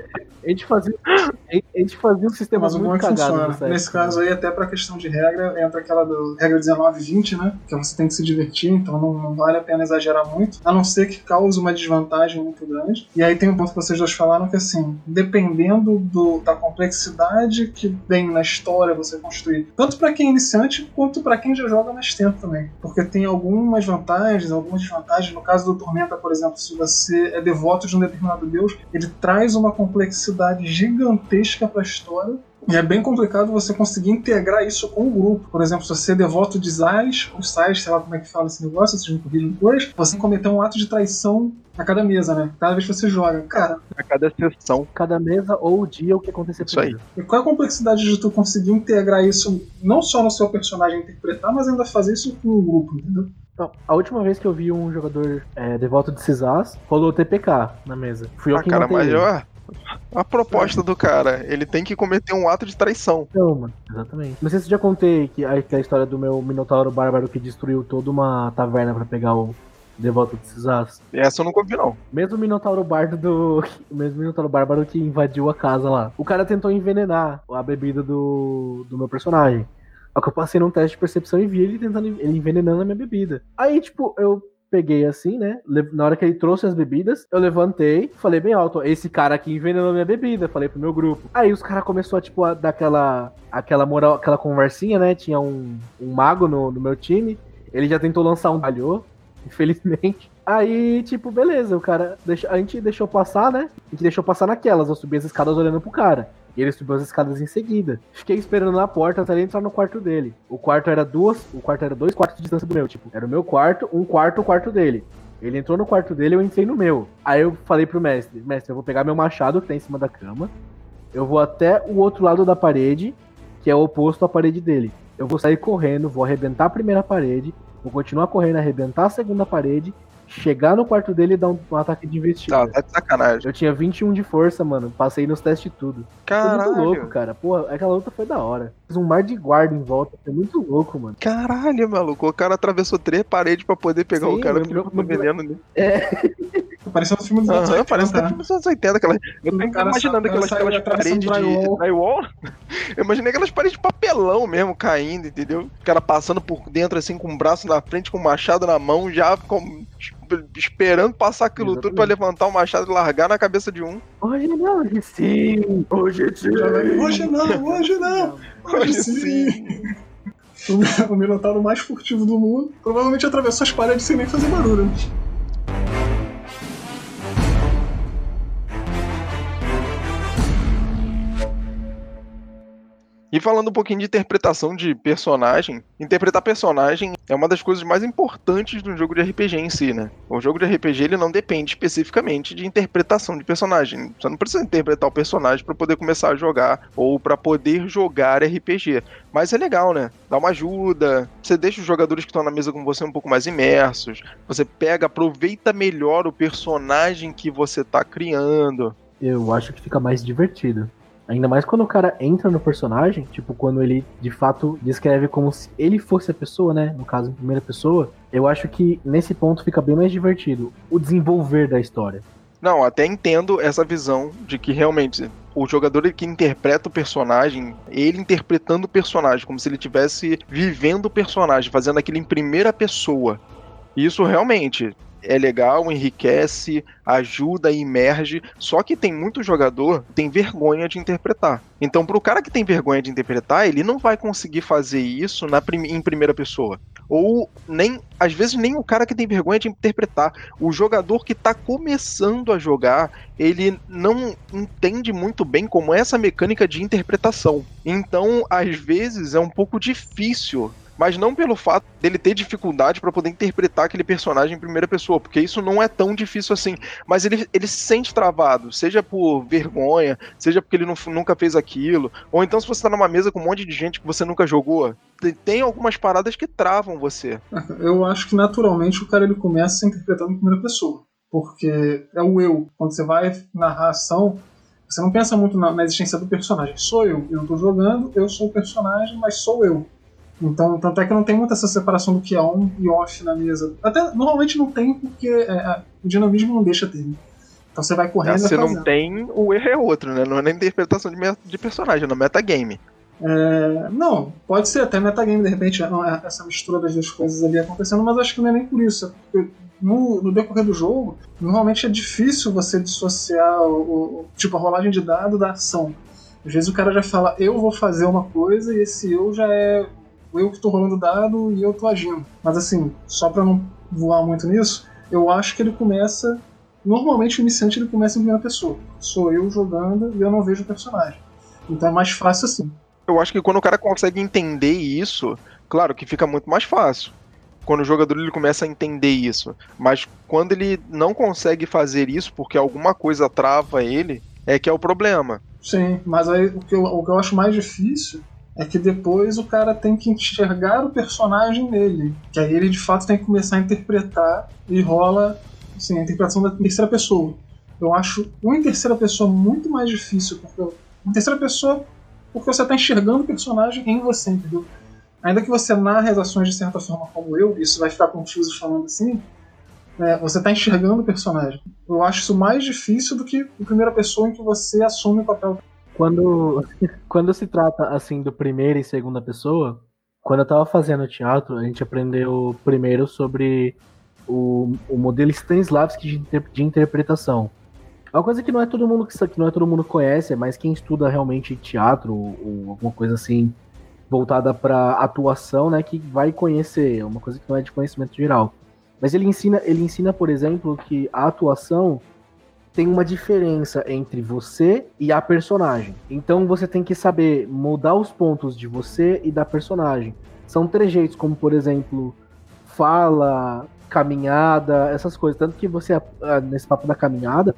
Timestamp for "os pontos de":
407.95-408.67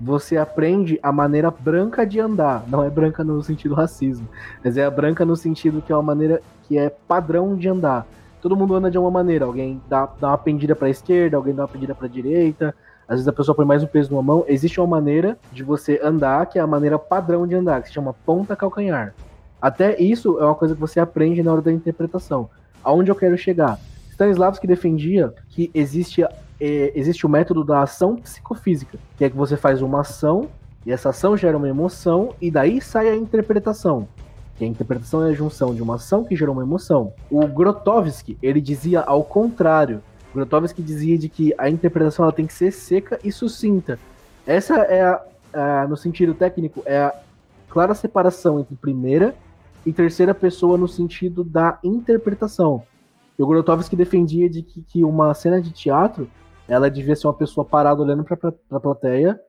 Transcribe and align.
você 0.00 0.36
aprende 0.36 0.98
a 1.02 1.12
maneira 1.12 1.50
branca 1.50 2.04
de 2.04 2.18
andar. 2.20 2.64
Não 2.66 2.82
é 2.82 2.90
branca 2.90 3.22
no 3.22 3.42
sentido 3.42 3.74
racismo, 3.74 4.28
mas 4.62 4.76
é 4.76 4.84
a 4.84 4.90
branca 4.90 5.24
no 5.24 5.36
sentido 5.36 5.80
que 5.80 5.92
é 5.92 5.96
uma 5.96 6.02
maneira 6.02 6.42
que 6.64 6.76
é 6.76 6.90
padrão 6.90 7.54
de 7.54 7.68
andar. 7.68 8.06
Todo 8.42 8.56
mundo 8.56 8.74
anda 8.74 8.90
de 8.90 8.98
uma 8.98 9.10
maneira. 9.10 9.44
Alguém 9.44 9.80
dá, 9.88 10.08
dá 10.20 10.28
uma 10.28 10.38
pendida 10.38 10.74
para 10.74 10.88
a 10.88 10.90
esquerda, 10.90 11.36
alguém 11.36 11.54
dá 11.54 11.62
uma 11.62 11.68
pendida 11.68 11.94
para 11.94 12.06
a 12.06 12.10
direita, 12.10 12.74
às 13.08 13.16
vezes 13.16 13.28
a 13.28 13.32
pessoa 13.32 13.54
põe 13.54 13.64
mais 13.64 13.82
o 13.82 13.86
peso 13.86 14.10
numa 14.10 14.22
mão. 14.22 14.44
Existe 14.48 14.80
uma 14.80 14.86
maneira 14.86 15.38
de 15.52 15.62
você 15.62 16.00
andar, 16.02 16.46
que 16.46 16.58
é 16.58 16.62
a 16.62 16.66
maneira 16.66 16.98
padrão 16.98 17.46
de 17.46 17.54
andar, 17.54 17.82
que 17.82 17.88
se 17.88 17.94
chama 17.94 18.12
ponta 18.12 18.56
calcanhar. 18.56 19.14
Até 19.60 20.00
isso 20.00 20.38
é 20.40 20.44
uma 20.44 20.54
coisa 20.54 20.74
que 20.74 20.80
você 20.80 20.98
aprende 20.98 21.42
na 21.42 21.52
hora 21.52 21.62
da 21.62 21.72
interpretação. 21.72 22.50
Aonde 22.82 23.10
eu 23.10 23.14
quero 23.14 23.38
chegar? 23.38 23.78
Stanislavski 24.10 24.66
defendia 24.66 25.32
que 25.48 25.70
existe, 25.72 26.24
é, 26.24 26.92
existe 26.94 27.24
o 27.24 27.28
método 27.28 27.64
da 27.64 27.82
ação 27.82 28.16
psicofísica, 28.16 28.98
que 29.16 29.24
é 29.24 29.30
que 29.30 29.36
você 29.36 29.56
faz 29.56 29.82
uma 29.82 30.00
ação, 30.00 30.48
e 30.84 30.92
essa 30.92 31.10
ação 31.10 31.36
gera 31.36 31.56
uma 31.56 31.68
emoção, 31.68 32.34
e 32.40 32.50
daí 32.50 32.80
sai 32.80 33.08
a 33.08 33.16
interpretação. 33.16 34.08
Que 34.56 34.64
a 34.64 34.68
interpretação 34.68 35.26
é 35.26 35.30
a 35.30 35.34
junção 35.34 35.74
de 35.74 35.82
uma 35.82 35.96
ação 35.96 36.24
que 36.24 36.34
gerou 36.34 36.54
uma 36.54 36.62
emoção. 36.62 37.12
O 37.30 37.46
Grotowski, 37.46 38.38
ele 38.42 38.60
dizia 38.60 39.00
ao 39.00 39.22
contrário, 39.22 40.02
Grotowski 40.36 40.82
dizia 40.82 41.18
de 41.18 41.28
que 41.28 41.54
a 41.58 41.68
interpretação 41.68 42.24
ela 42.24 42.32
tem 42.32 42.46
que 42.46 42.52
ser 42.52 42.70
seca 42.70 43.18
e 43.24 43.32
sucinta. 43.32 43.98
Essa 44.46 44.76
é, 44.82 45.02
a, 45.02 45.22
a, 45.52 45.88
no 45.88 45.96
sentido 45.96 46.34
técnico, 46.34 46.82
é 46.86 46.98
a 46.98 47.14
clara 47.68 47.94
separação 47.94 48.60
entre 48.60 48.76
primeira 48.76 49.34
e 49.84 49.92
terceira 49.92 50.34
pessoa 50.34 50.76
no 50.76 50.86
sentido 50.86 51.42
da 51.42 51.78
interpretação. 51.82 52.82
E 53.38 53.42
o 53.42 53.46
Grotowski 53.46 53.96
defendia 53.96 54.48
de 54.48 54.62
que, 54.62 54.82
que, 54.82 55.04
uma 55.04 55.32
cena 55.34 55.60
de 55.60 55.70
teatro 55.72 56.28
ela 56.68 56.90
devia 56.90 57.14
ser 57.14 57.26
uma 57.26 57.34
pessoa 57.34 57.64
parada 57.64 58.02
olhando 58.02 58.24
para 58.24 58.36
a 58.70 58.80
plateia 58.80 59.40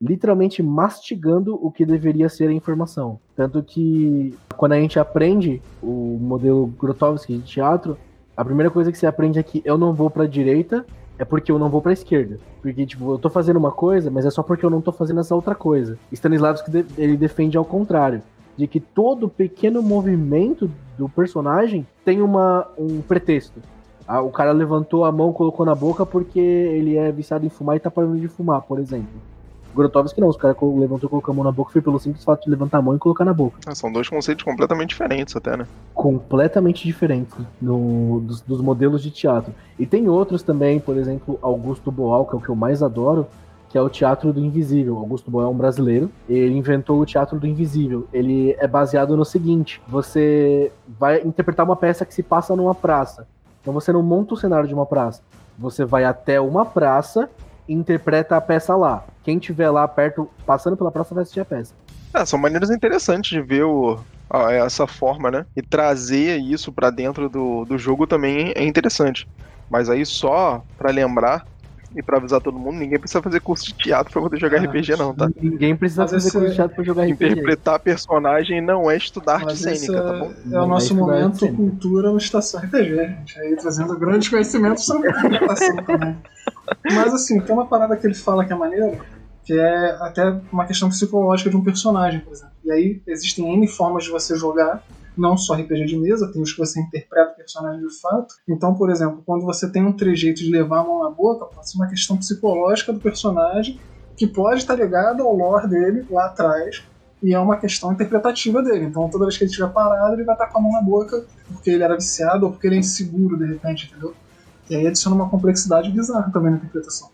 literalmente 0.00 0.62
mastigando 0.62 1.54
o 1.54 1.70
que 1.70 1.86
deveria 1.86 2.28
ser 2.28 2.48
a 2.48 2.52
informação. 2.52 3.18
Tanto 3.34 3.62
que 3.62 4.36
quando 4.56 4.72
a 4.72 4.80
gente 4.80 4.98
aprende 4.98 5.62
o 5.82 6.18
modelo 6.20 6.66
Grotowski 6.66 7.38
de 7.38 7.44
teatro, 7.44 7.96
a 8.36 8.44
primeira 8.44 8.70
coisa 8.70 8.90
que 8.90 8.98
você 8.98 9.06
aprende 9.06 9.38
é 9.38 9.42
que 9.42 9.62
eu 9.64 9.78
não 9.78 9.92
vou 9.92 10.10
para 10.10 10.24
a 10.24 10.28
direita, 10.28 10.84
é 11.18 11.24
porque 11.24 11.52
eu 11.52 11.58
não 11.58 11.68
vou 11.68 11.80
para 11.80 11.90
a 11.90 11.92
esquerda. 11.92 12.38
Porque, 12.60 12.84
tipo, 12.84 13.12
eu 13.12 13.18
tô 13.18 13.30
fazendo 13.30 13.56
uma 13.56 13.70
coisa, 13.70 14.10
mas 14.10 14.26
é 14.26 14.30
só 14.30 14.42
porque 14.42 14.64
eu 14.64 14.70
não 14.70 14.80
tô 14.80 14.90
fazendo 14.90 15.20
essa 15.20 15.34
outra 15.34 15.54
coisa. 15.54 15.98
Stanislavski, 16.12 16.84
ele 16.98 17.16
defende 17.16 17.56
ao 17.56 17.64
contrário. 17.64 18.22
De 18.56 18.68
que 18.68 18.78
todo 18.78 19.28
pequeno 19.28 19.82
movimento 19.82 20.70
do 20.96 21.08
personagem 21.08 21.84
tem 22.04 22.22
uma, 22.22 22.68
um 22.78 23.00
pretexto. 23.00 23.60
Ah, 24.06 24.20
o 24.20 24.30
cara 24.30 24.52
levantou 24.52 25.04
a 25.04 25.10
mão, 25.10 25.32
colocou 25.32 25.66
na 25.66 25.74
boca 25.74 26.06
porque 26.06 26.38
ele 26.38 26.96
é 26.96 27.10
viciado 27.10 27.44
em 27.44 27.48
fumar 27.48 27.76
e 27.76 27.80
tá 27.80 27.90
parando 27.90 28.16
de 28.16 28.28
fumar, 28.28 28.62
por 28.62 28.78
exemplo. 28.78 29.20
Grotovski 29.74 30.20
não, 30.20 30.28
os 30.28 30.36
caras 30.36 30.56
levantou, 30.60 31.10
colocou 31.10 31.32
a 31.32 31.34
mão 31.34 31.44
na 31.44 31.52
boca 31.52 31.72
foi 31.72 31.82
pelo 31.82 31.98
simples 31.98 32.24
fato 32.24 32.44
de 32.44 32.50
levantar 32.50 32.78
a 32.78 32.82
mão 32.82 32.94
e 32.94 32.98
colocar 32.98 33.24
na 33.24 33.34
boca. 33.34 33.58
Ah, 33.66 33.74
são 33.74 33.92
dois 33.92 34.08
conceitos 34.08 34.44
completamente 34.44 34.90
diferentes 34.90 35.34
até, 35.34 35.56
né? 35.56 35.66
Completamente 35.92 36.84
diferentes 36.84 37.34
no, 37.60 38.20
dos, 38.20 38.40
dos, 38.40 38.60
modelos 38.60 39.02
de 39.02 39.10
teatro. 39.10 39.52
E 39.78 39.86
tem 39.86 40.08
outros 40.08 40.42
também, 40.42 40.78
por 40.78 40.96
exemplo, 40.96 41.38
Augusto 41.42 41.90
Boal, 41.90 42.26
que 42.26 42.34
é 42.34 42.38
o 42.38 42.40
que 42.40 42.48
eu 42.48 42.56
mais 42.56 42.82
adoro, 42.82 43.26
que 43.68 43.78
é 43.78 43.82
o 43.82 43.88
Teatro 43.88 44.32
do 44.32 44.38
Invisível. 44.38 44.96
Augusto 44.98 45.30
Boal 45.30 45.46
é 45.46 45.50
um 45.50 45.56
brasileiro, 45.56 46.08
ele 46.28 46.56
inventou 46.56 47.00
o 47.00 47.04
Teatro 47.04 47.40
do 47.40 47.46
Invisível. 47.46 48.06
Ele 48.12 48.54
é 48.60 48.68
baseado 48.68 49.16
no 49.16 49.24
seguinte, 49.24 49.82
você 49.88 50.70
vai 50.86 51.22
interpretar 51.22 51.66
uma 51.66 51.74
peça 51.74 52.06
que 52.06 52.14
se 52.14 52.22
passa 52.22 52.54
numa 52.54 52.74
praça. 52.74 53.26
Então 53.60 53.74
você 53.74 53.92
não 53.92 54.02
monta 54.02 54.34
o 54.34 54.36
cenário 54.36 54.68
de 54.68 54.74
uma 54.74 54.86
praça. 54.86 55.22
Você 55.58 55.84
vai 55.84 56.04
até 56.04 56.40
uma 56.40 56.64
praça 56.64 57.28
interpreta 57.68 58.36
a 58.36 58.40
peça 58.40 58.76
lá. 58.76 59.04
Quem 59.22 59.38
tiver 59.38 59.70
lá 59.70 59.86
perto, 59.88 60.28
passando 60.46 60.76
pela 60.76 60.92
praça, 60.92 61.14
vai 61.14 61.22
assistir 61.22 61.40
a 61.40 61.44
peça. 61.44 61.74
É, 62.12 62.24
são 62.24 62.38
maneiras 62.38 62.70
interessantes 62.70 63.30
de 63.30 63.40
ver 63.40 63.64
o, 63.64 63.98
essa 64.50 64.86
forma, 64.86 65.30
né? 65.30 65.46
E 65.56 65.62
trazer 65.62 66.38
isso 66.38 66.72
para 66.72 66.90
dentro 66.90 67.28
do, 67.28 67.64
do 67.64 67.78
jogo 67.78 68.06
também 68.06 68.52
é 68.54 68.64
interessante. 68.64 69.28
Mas 69.70 69.88
aí 69.88 70.04
só 70.04 70.62
para 70.76 70.90
lembrar 70.90 71.46
e 71.94 72.02
pra 72.02 72.18
avisar 72.18 72.40
todo 72.40 72.58
mundo, 72.58 72.76
ninguém 72.76 72.98
precisa 72.98 73.22
fazer 73.22 73.40
curso 73.40 73.66
de 73.66 73.74
teatro 73.74 74.12
pra 74.12 74.22
poder 74.22 74.38
jogar 74.38 74.60
ah, 74.60 74.64
RPG, 74.64 74.96
não, 74.96 75.14
tá? 75.14 75.28
Ninguém 75.40 75.76
precisa 75.76 76.06
fazer 76.06 76.30
curso 76.30 76.48
de 76.48 76.54
teatro 76.54 76.74
pra 76.74 76.84
jogar 76.84 77.04
RPG. 77.04 77.32
Interpretar 77.32 77.78
personagem 77.78 78.60
não 78.60 78.90
é 78.90 78.96
estudar 78.96 79.34
arte 79.36 79.56
cênica, 79.56 80.02
tá 80.02 80.12
bom? 80.12 80.32
É 80.50 80.60
o 80.60 80.66
nosso 80.66 80.92
é 80.92 80.96
momento 80.96 81.48
cultura 81.54 82.10
no 82.10 82.18
Estação 82.18 82.60
RPG, 82.60 82.96
gente. 82.96 83.40
Aí 83.40 83.56
trazendo 83.56 83.96
grandes 83.98 84.28
conhecimentos 84.28 84.84
sobre 84.84 85.10
interpretação 85.10 85.76
também. 85.76 86.16
Mas 86.84 87.14
assim, 87.14 87.40
tem 87.40 87.54
uma 87.54 87.66
parada 87.66 87.96
que 87.96 88.06
ele 88.06 88.14
fala 88.14 88.44
que 88.44 88.52
é 88.52 88.56
maneira, 88.56 88.98
que 89.44 89.52
é 89.52 89.90
até 90.00 90.40
uma 90.52 90.66
questão 90.66 90.88
psicológica 90.88 91.50
de 91.50 91.56
um 91.56 91.62
personagem, 91.62 92.20
por 92.20 92.32
exemplo. 92.32 92.54
E 92.64 92.72
aí 92.72 93.02
existem 93.06 93.52
N 93.54 93.68
formas 93.68 94.04
de 94.04 94.10
você 94.10 94.36
jogar 94.36 94.82
não 95.16 95.36
só 95.36 95.54
RPG 95.54 95.86
de 95.86 95.96
mesa, 95.96 96.30
tem 96.32 96.42
os 96.42 96.52
que 96.52 96.58
você 96.58 96.80
interpreta 96.80 97.32
o 97.32 97.36
personagem 97.36 97.86
de 97.86 98.00
fato. 98.00 98.34
Então, 98.48 98.74
por 98.74 98.90
exemplo, 98.90 99.22
quando 99.24 99.44
você 99.44 99.70
tem 99.70 99.84
um 99.84 99.92
trejeito 99.92 100.40
de 100.40 100.50
levar 100.50 100.80
a 100.80 100.84
mão 100.84 101.04
na 101.04 101.10
boca, 101.10 101.46
pode 101.46 101.70
ser 101.70 101.76
uma 101.76 101.86
questão 101.86 102.16
psicológica 102.16 102.92
do 102.92 103.00
personagem 103.00 103.78
que 104.16 104.26
pode 104.26 104.60
estar 104.60 104.74
ligada 104.74 105.22
ao 105.22 105.34
lore 105.34 105.68
dele 105.68 106.06
lá 106.10 106.26
atrás. 106.26 106.82
E 107.22 107.32
é 107.32 107.38
uma 107.38 107.56
questão 107.56 107.92
interpretativa 107.92 108.62
dele. 108.62 108.84
Então, 108.84 109.08
toda 109.08 109.24
vez 109.24 109.38
que 109.38 109.44
ele 109.44 109.50
estiver 109.50 109.70
parado, 109.70 110.14
ele 110.14 110.24
vai 110.24 110.34
estar 110.34 110.46
com 110.48 110.58
a 110.58 110.60
mão 110.60 110.72
na 110.72 110.82
boca 110.82 111.24
porque 111.48 111.70
ele 111.70 111.82
era 111.82 111.94
viciado 111.94 112.46
ou 112.46 112.52
porque 112.52 112.66
ele 112.66 112.76
é 112.76 112.78
inseguro, 112.80 113.38
de 113.38 113.46
repente, 113.46 113.86
entendeu? 113.86 114.14
E 114.68 114.76
aí 114.76 114.86
adiciona 114.86 115.16
uma 115.16 115.28
complexidade 115.28 115.90
bizarra 115.90 116.30
também 116.30 116.50
na 116.50 116.56
interpretação. 116.58 117.08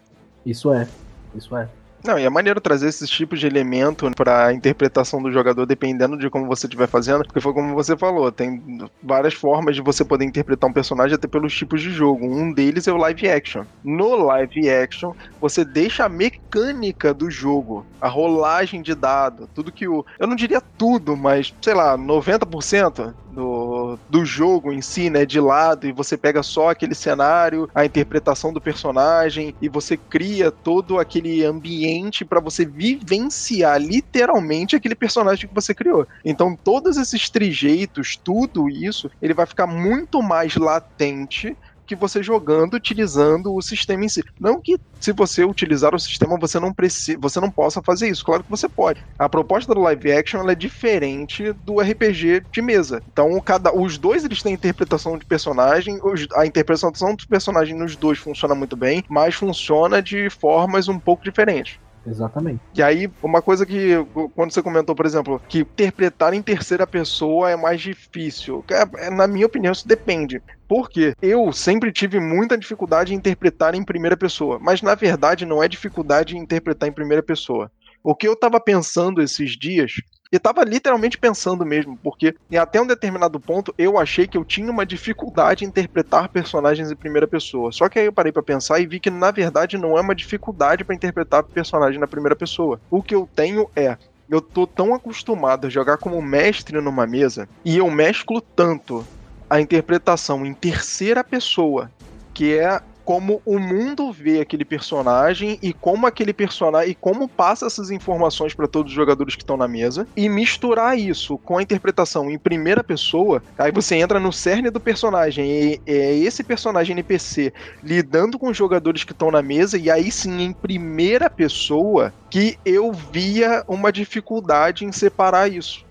Isso 0.44 0.72
é. 0.72 0.88
Isso 1.34 1.56
é. 1.56 1.68
Não, 2.02 2.18
e 2.18 2.24
é 2.24 2.30
maneiro 2.30 2.62
trazer 2.62 2.88
esses 2.88 3.10
tipos 3.10 3.38
de 3.38 3.46
elemento 3.46 4.10
para 4.16 4.54
interpretação 4.54 5.22
do 5.22 5.30
jogador, 5.30 5.66
dependendo 5.66 6.16
de 6.16 6.30
como 6.30 6.46
você 6.46 6.66
estiver 6.66 6.88
fazendo, 6.88 7.24
porque 7.26 7.42
foi 7.42 7.52
como 7.52 7.74
você 7.74 7.94
falou, 7.94 8.32
tem 8.32 8.58
várias 9.02 9.34
formas 9.34 9.76
de 9.76 9.82
você 9.82 10.02
poder 10.02 10.24
interpretar 10.24 10.70
um 10.70 10.72
personagem 10.72 11.14
até 11.14 11.28
pelos 11.28 11.54
tipos 11.54 11.82
de 11.82 11.90
jogo. 11.90 12.24
Um 12.24 12.54
deles 12.54 12.88
é 12.88 12.92
o 12.92 12.96
live 12.96 13.28
action. 13.28 13.66
No 13.84 14.14
live 14.16 14.70
action, 14.70 15.12
você 15.38 15.62
deixa 15.62 16.06
a 16.06 16.08
mecânica 16.08 17.12
do 17.12 17.30
jogo, 17.30 17.86
a 18.00 18.08
rolagem 18.08 18.80
de 18.80 18.94
dado, 18.94 19.46
tudo 19.52 19.70
que 19.72 19.86
o. 19.86 20.02
Eu 20.18 20.26
não 20.26 20.36
diria 20.36 20.62
tudo, 20.78 21.14
mas 21.18 21.52
sei 21.62 21.74
lá, 21.74 21.98
90% 21.98 23.14
do, 23.30 23.98
do 24.08 24.24
jogo 24.24 24.72
em 24.72 24.82
si, 24.82 25.08
né, 25.10 25.24
de 25.24 25.40
lado, 25.40 25.86
e 25.86 25.92
você 25.92 26.16
pega 26.16 26.42
só 26.42 26.70
aquele 26.70 26.94
cenário, 26.94 27.68
a 27.74 27.84
interpretação 27.84 28.52
do 28.52 28.60
personagem, 28.60 29.54
e 29.60 29.68
você 29.68 29.96
cria 29.96 30.50
todo 30.50 30.98
aquele 30.98 31.44
ambiente 31.44 32.24
para 32.24 32.40
você 32.40 32.64
vivenciar 32.64 33.80
literalmente 33.80 34.76
aquele 34.76 34.94
personagem 34.94 35.48
que 35.48 35.54
você 35.54 35.74
criou. 35.74 36.06
Então, 36.24 36.56
todos 36.62 36.96
esses 36.96 37.30
trejeitos, 37.30 38.18
tudo 38.22 38.68
isso, 38.68 39.10
ele 39.20 39.34
vai 39.34 39.46
ficar 39.46 39.66
muito 39.66 40.22
mais 40.22 40.56
latente 40.56 41.56
que 41.90 41.96
você 41.96 42.22
jogando, 42.22 42.74
utilizando 42.74 43.52
o 43.52 43.60
sistema 43.60 44.04
em 44.04 44.08
si. 44.08 44.22
Não 44.38 44.60
que 44.60 44.78
se 45.00 45.12
você 45.12 45.44
utilizar 45.44 45.92
o 45.92 45.98
sistema 45.98 46.38
você 46.38 46.60
não 46.60 46.72
precisa, 46.72 47.18
você 47.20 47.40
não 47.40 47.50
possa 47.50 47.82
fazer 47.82 48.08
isso. 48.08 48.24
Claro 48.24 48.44
que 48.44 48.50
você 48.50 48.68
pode. 48.68 49.02
A 49.18 49.28
proposta 49.28 49.74
do 49.74 49.80
live 49.80 50.12
action 50.12 50.48
é 50.48 50.54
diferente 50.54 51.52
do 51.64 51.80
RPG 51.80 52.44
de 52.52 52.62
mesa. 52.62 53.02
Então, 53.12 53.40
cada, 53.40 53.74
os 53.74 53.98
dois 53.98 54.24
eles 54.24 54.40
têm 54.40 54.54
interpretação 54.54 55.18
de 55.18 55.26
personagem, 55.26 55.98
os, 56.04 56.28
a 56.36 56.46
interpretação 56.46 56.92
do 56.92 57.26
personagem 57.26 57.76
nos 57.76 57.96
dois 57.96 58.20
funciona 58.20 58.54
muito 58.54 58.76
bem, 58.76 59.02
mas 59.08 59.34
funciona 59.34 60.00
de 60.00 60.30
formas 60.30 60.86
um 60.86 60.98
pouco 60.98 61.24
diferentes. 61.24 61.80
Exatamente. 62.06 62.60
E 62.74 62.82
aí, 62.82 63.10
uma 63.22 63.42
coisa 63.42 63.66
que, 63.66 63.94
quando 64.34 64.52
você 64.52 64.62
comentou, 64.62 64.94
por 64.94 65.06
exemplo, 65.06 65.40
que 65.48 65.60
interpretar 65.60 66.32
em 66.32 66.42
terceira 66.42 66.86
pessoa 66.86 67.50
é 67.50 67.56
mais 67.56 67.80
difícil. 67.80 68.64
É, 68.70 69.06
é, 69.06 69.10
na 69.10 69.26
minha 69.26 69.46
opinião, 69.46 69.72
isso 69.72 69.86
depende. 69.86 70.42
Porque 70.68 71.14
eu 71.20 71.52
sempre 71.52 71.92
tive 71.92 72.18
muita 72.20 72.56
dificuldade 72.56 73.12
em 73.12 73.16
interpretar 73.16 73.74
em 73.74 73.84
primeira 73.84 74.16
pessoa. 74.16 74.58
Mas 74.60 74.82
na 74.82 74.94
verdade, 74.94 75.44
não 75.44 75.62
é 75.62 75.68
dificuldade 75.68 76.36
em 76.36 76.40
interpretar 76.40 76.88
em 76.88 76.92
primeira 76.92 77.22
pessoa. 77.22 77.70
O 78.02 78.14
que 78.14 78.26
eu 78.26 78.34
tava 78.34 78.58
pensando 78.58 79.20
esses 79.20 79.58
dias 79.58 79.92
e 80.32 80.38
tava 80.38 80.62
literalmente 80.62 81.18
pensando 81.18 81.64
mesmo, 81.66 81.98
porque 82.02 82.34
até 82.58 82.80
um 82.80 82.86
determinado 82.86 83.40
ponto 83.40 83.74
eu 83.76 83.98
achei 83.98 84.26
que 84.26 84.38
eu 84.38 84.44
tinha 84.44 84.70
uma 84.70 84.86
dificuldade 84.86 85.64
em 85.64 85.68
interpretar 85.68 86.28
personagens 86.28 86.90
em 86.90 86.96
primeira 86.96 87.26
pessoa. 87.26 87.72
Só 87.72 87.88
que 87.88 87.98
aí 87.98 88.06
eu 88.06 88.12
parei 88.12 88.32
para 88.32 88.42
pensar 88.42 88.78
e 88.80 88.86
vi 88.86 89.00
que 89.00 89.10
na 89.10 89.30
verdade 89.30 89.76
não 89.76 89.98
é 89.98 90.00
uma 90.00 90.14
dificuldade 90.14 90.84
para 90.84 90.94
interpretar 90.94 91.42
personagem 91.42 91.98
na 91.98 92.06
primeira 92.06 92.36
pessoa. 92.36 92.80
O 92.90 93.02
que 93.02 93.14
eu 93.14 93.28
tenho 93.34 93.68
é 93.74 93.96
eu 94.28 94.40
tô 94.40 94.66
tão 94.66 94.94
acostumado 94.94 95.66
a 95.66 95.70
jogar 95.70 95.98
como 95.98 96.22
mestre 96.22 96.80
numa 96.80 97.06
mesa 97.06 97.48
e 97.64 97.78
eu 97.78 97.90
mesclo 97.90 98.40
tanto 98.40 99.04
a 99.48 99.60
interpretação 99.60 100.46
em 100.46 100.54
terceira 100.54 101.24
pessoa, 101.24 101.90
que 102.32 102.56
é 102.56 102.80
como 103.04 103.42
o 103.44 103.58
mundo 103.58 104.12
vê 104.12 104.40
aquele 104.40 104.64
personagem 104.64 105.58
e 105.62 105.72
como 105.72 106.06
aquele 106.06 106.32
personagem 106.32 106.92
e 106.92 106.94
como 106.94 107.28
passa 107.28 107.66
essas 107.66 107.90
informações 107.90 108.54
para 108.54 108.68
todos 108.68 108.92
os 108.92 108.96
jogadores 108.96 109.34
que 109.34 109.42
estão 109.42 109.56
na 109.56 109.68
mesa 109.68 110.06
e 110.16 110.28
misturar 110.28 110.98
isso 110.98 111.38
com 111.38 111.58
a 111.58 111.62
interpretação 111.62 112.30
em 112.30 112.38
primeira 112.38 112.84
pessoa, 112.84 113.42
aí 113.58 113.72
você 113.72 113.96
entra 113.96 114.20
no 114.20 114.32
cerne 114.32 114.70
do 114.70 114.80
personagem 114.80 115.50
e 115.50 115.80
é 115.86 116.14
esse 116.14 116.42
personagem 116.42 116.92
NPC 116.92 117.52
lidando 117.82 118.38
com 118.38 118.48
os 118.48 118.56
jogadores 118.56 119.04
que 119.04 119.12
estão 119.12 119.30
na 119.30 119.42
mesa 119.42 119.78
e 119.78 119.90
aí 119.90 120.10
sim 120.10 120.42
em 120.42 120.52
primeira 120.52 121.28
pessoa 121.28 122.12
que 122.30 122.58
eu 122.64 122.92
via 122.92 123.64
uma 123.66 123.90
dificuldade 123.92 124.84
em 124.84 124.92
separar 124.92 125.50
isso. 125.50 125.84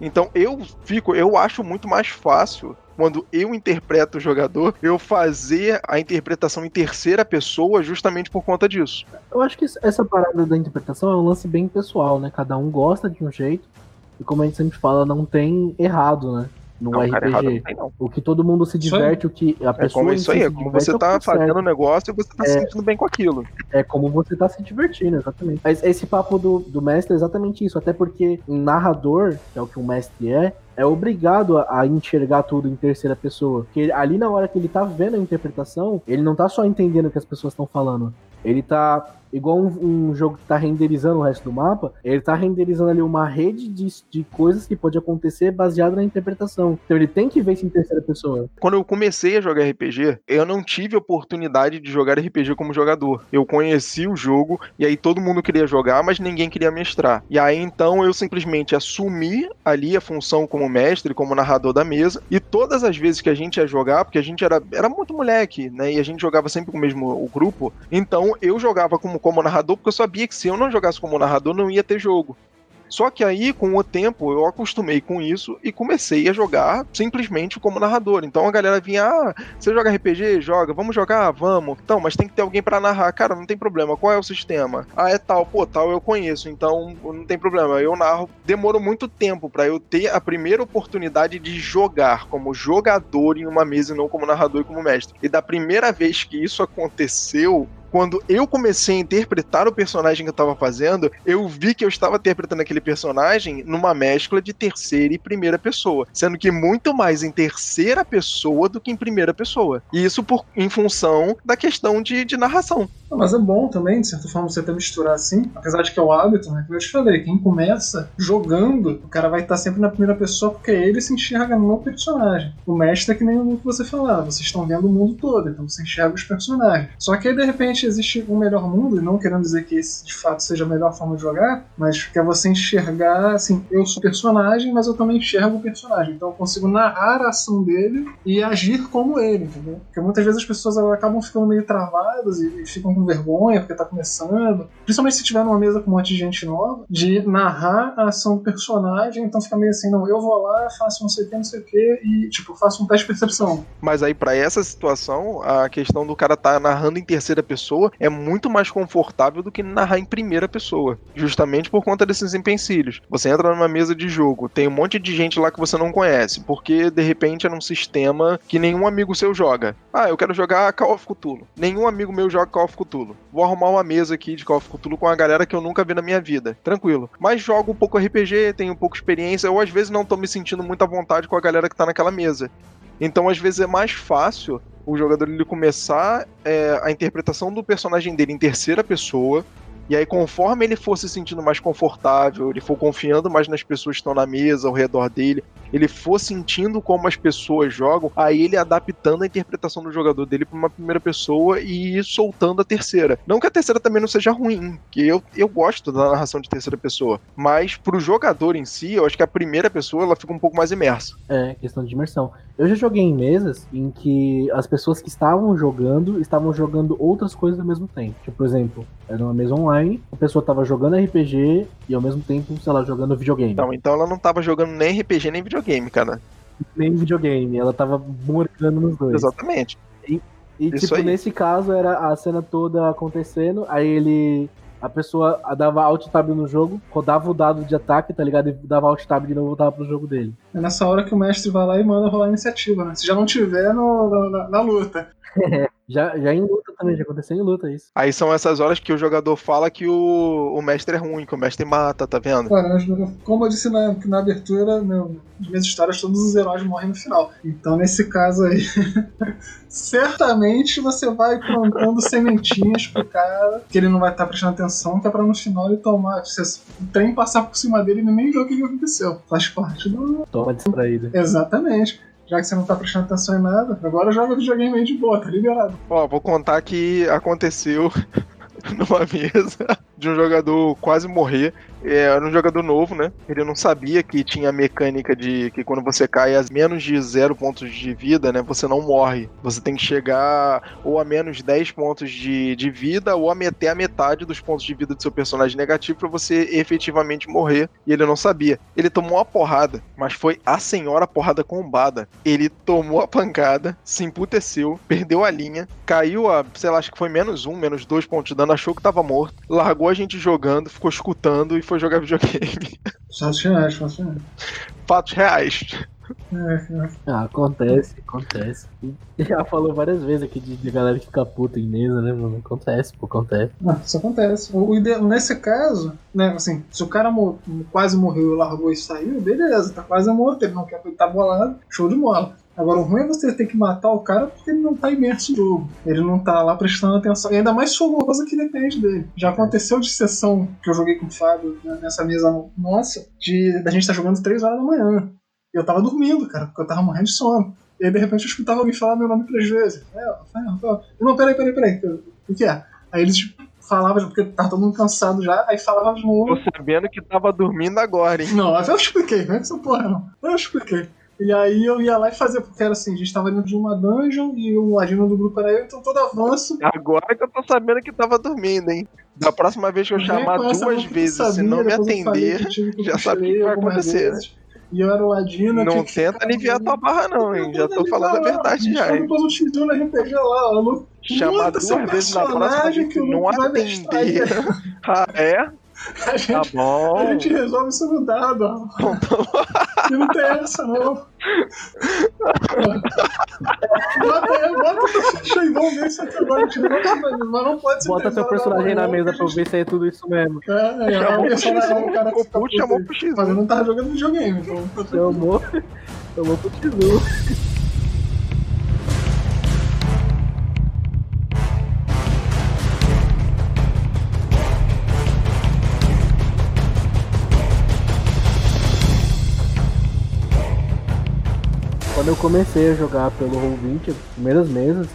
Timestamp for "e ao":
221.88-222.00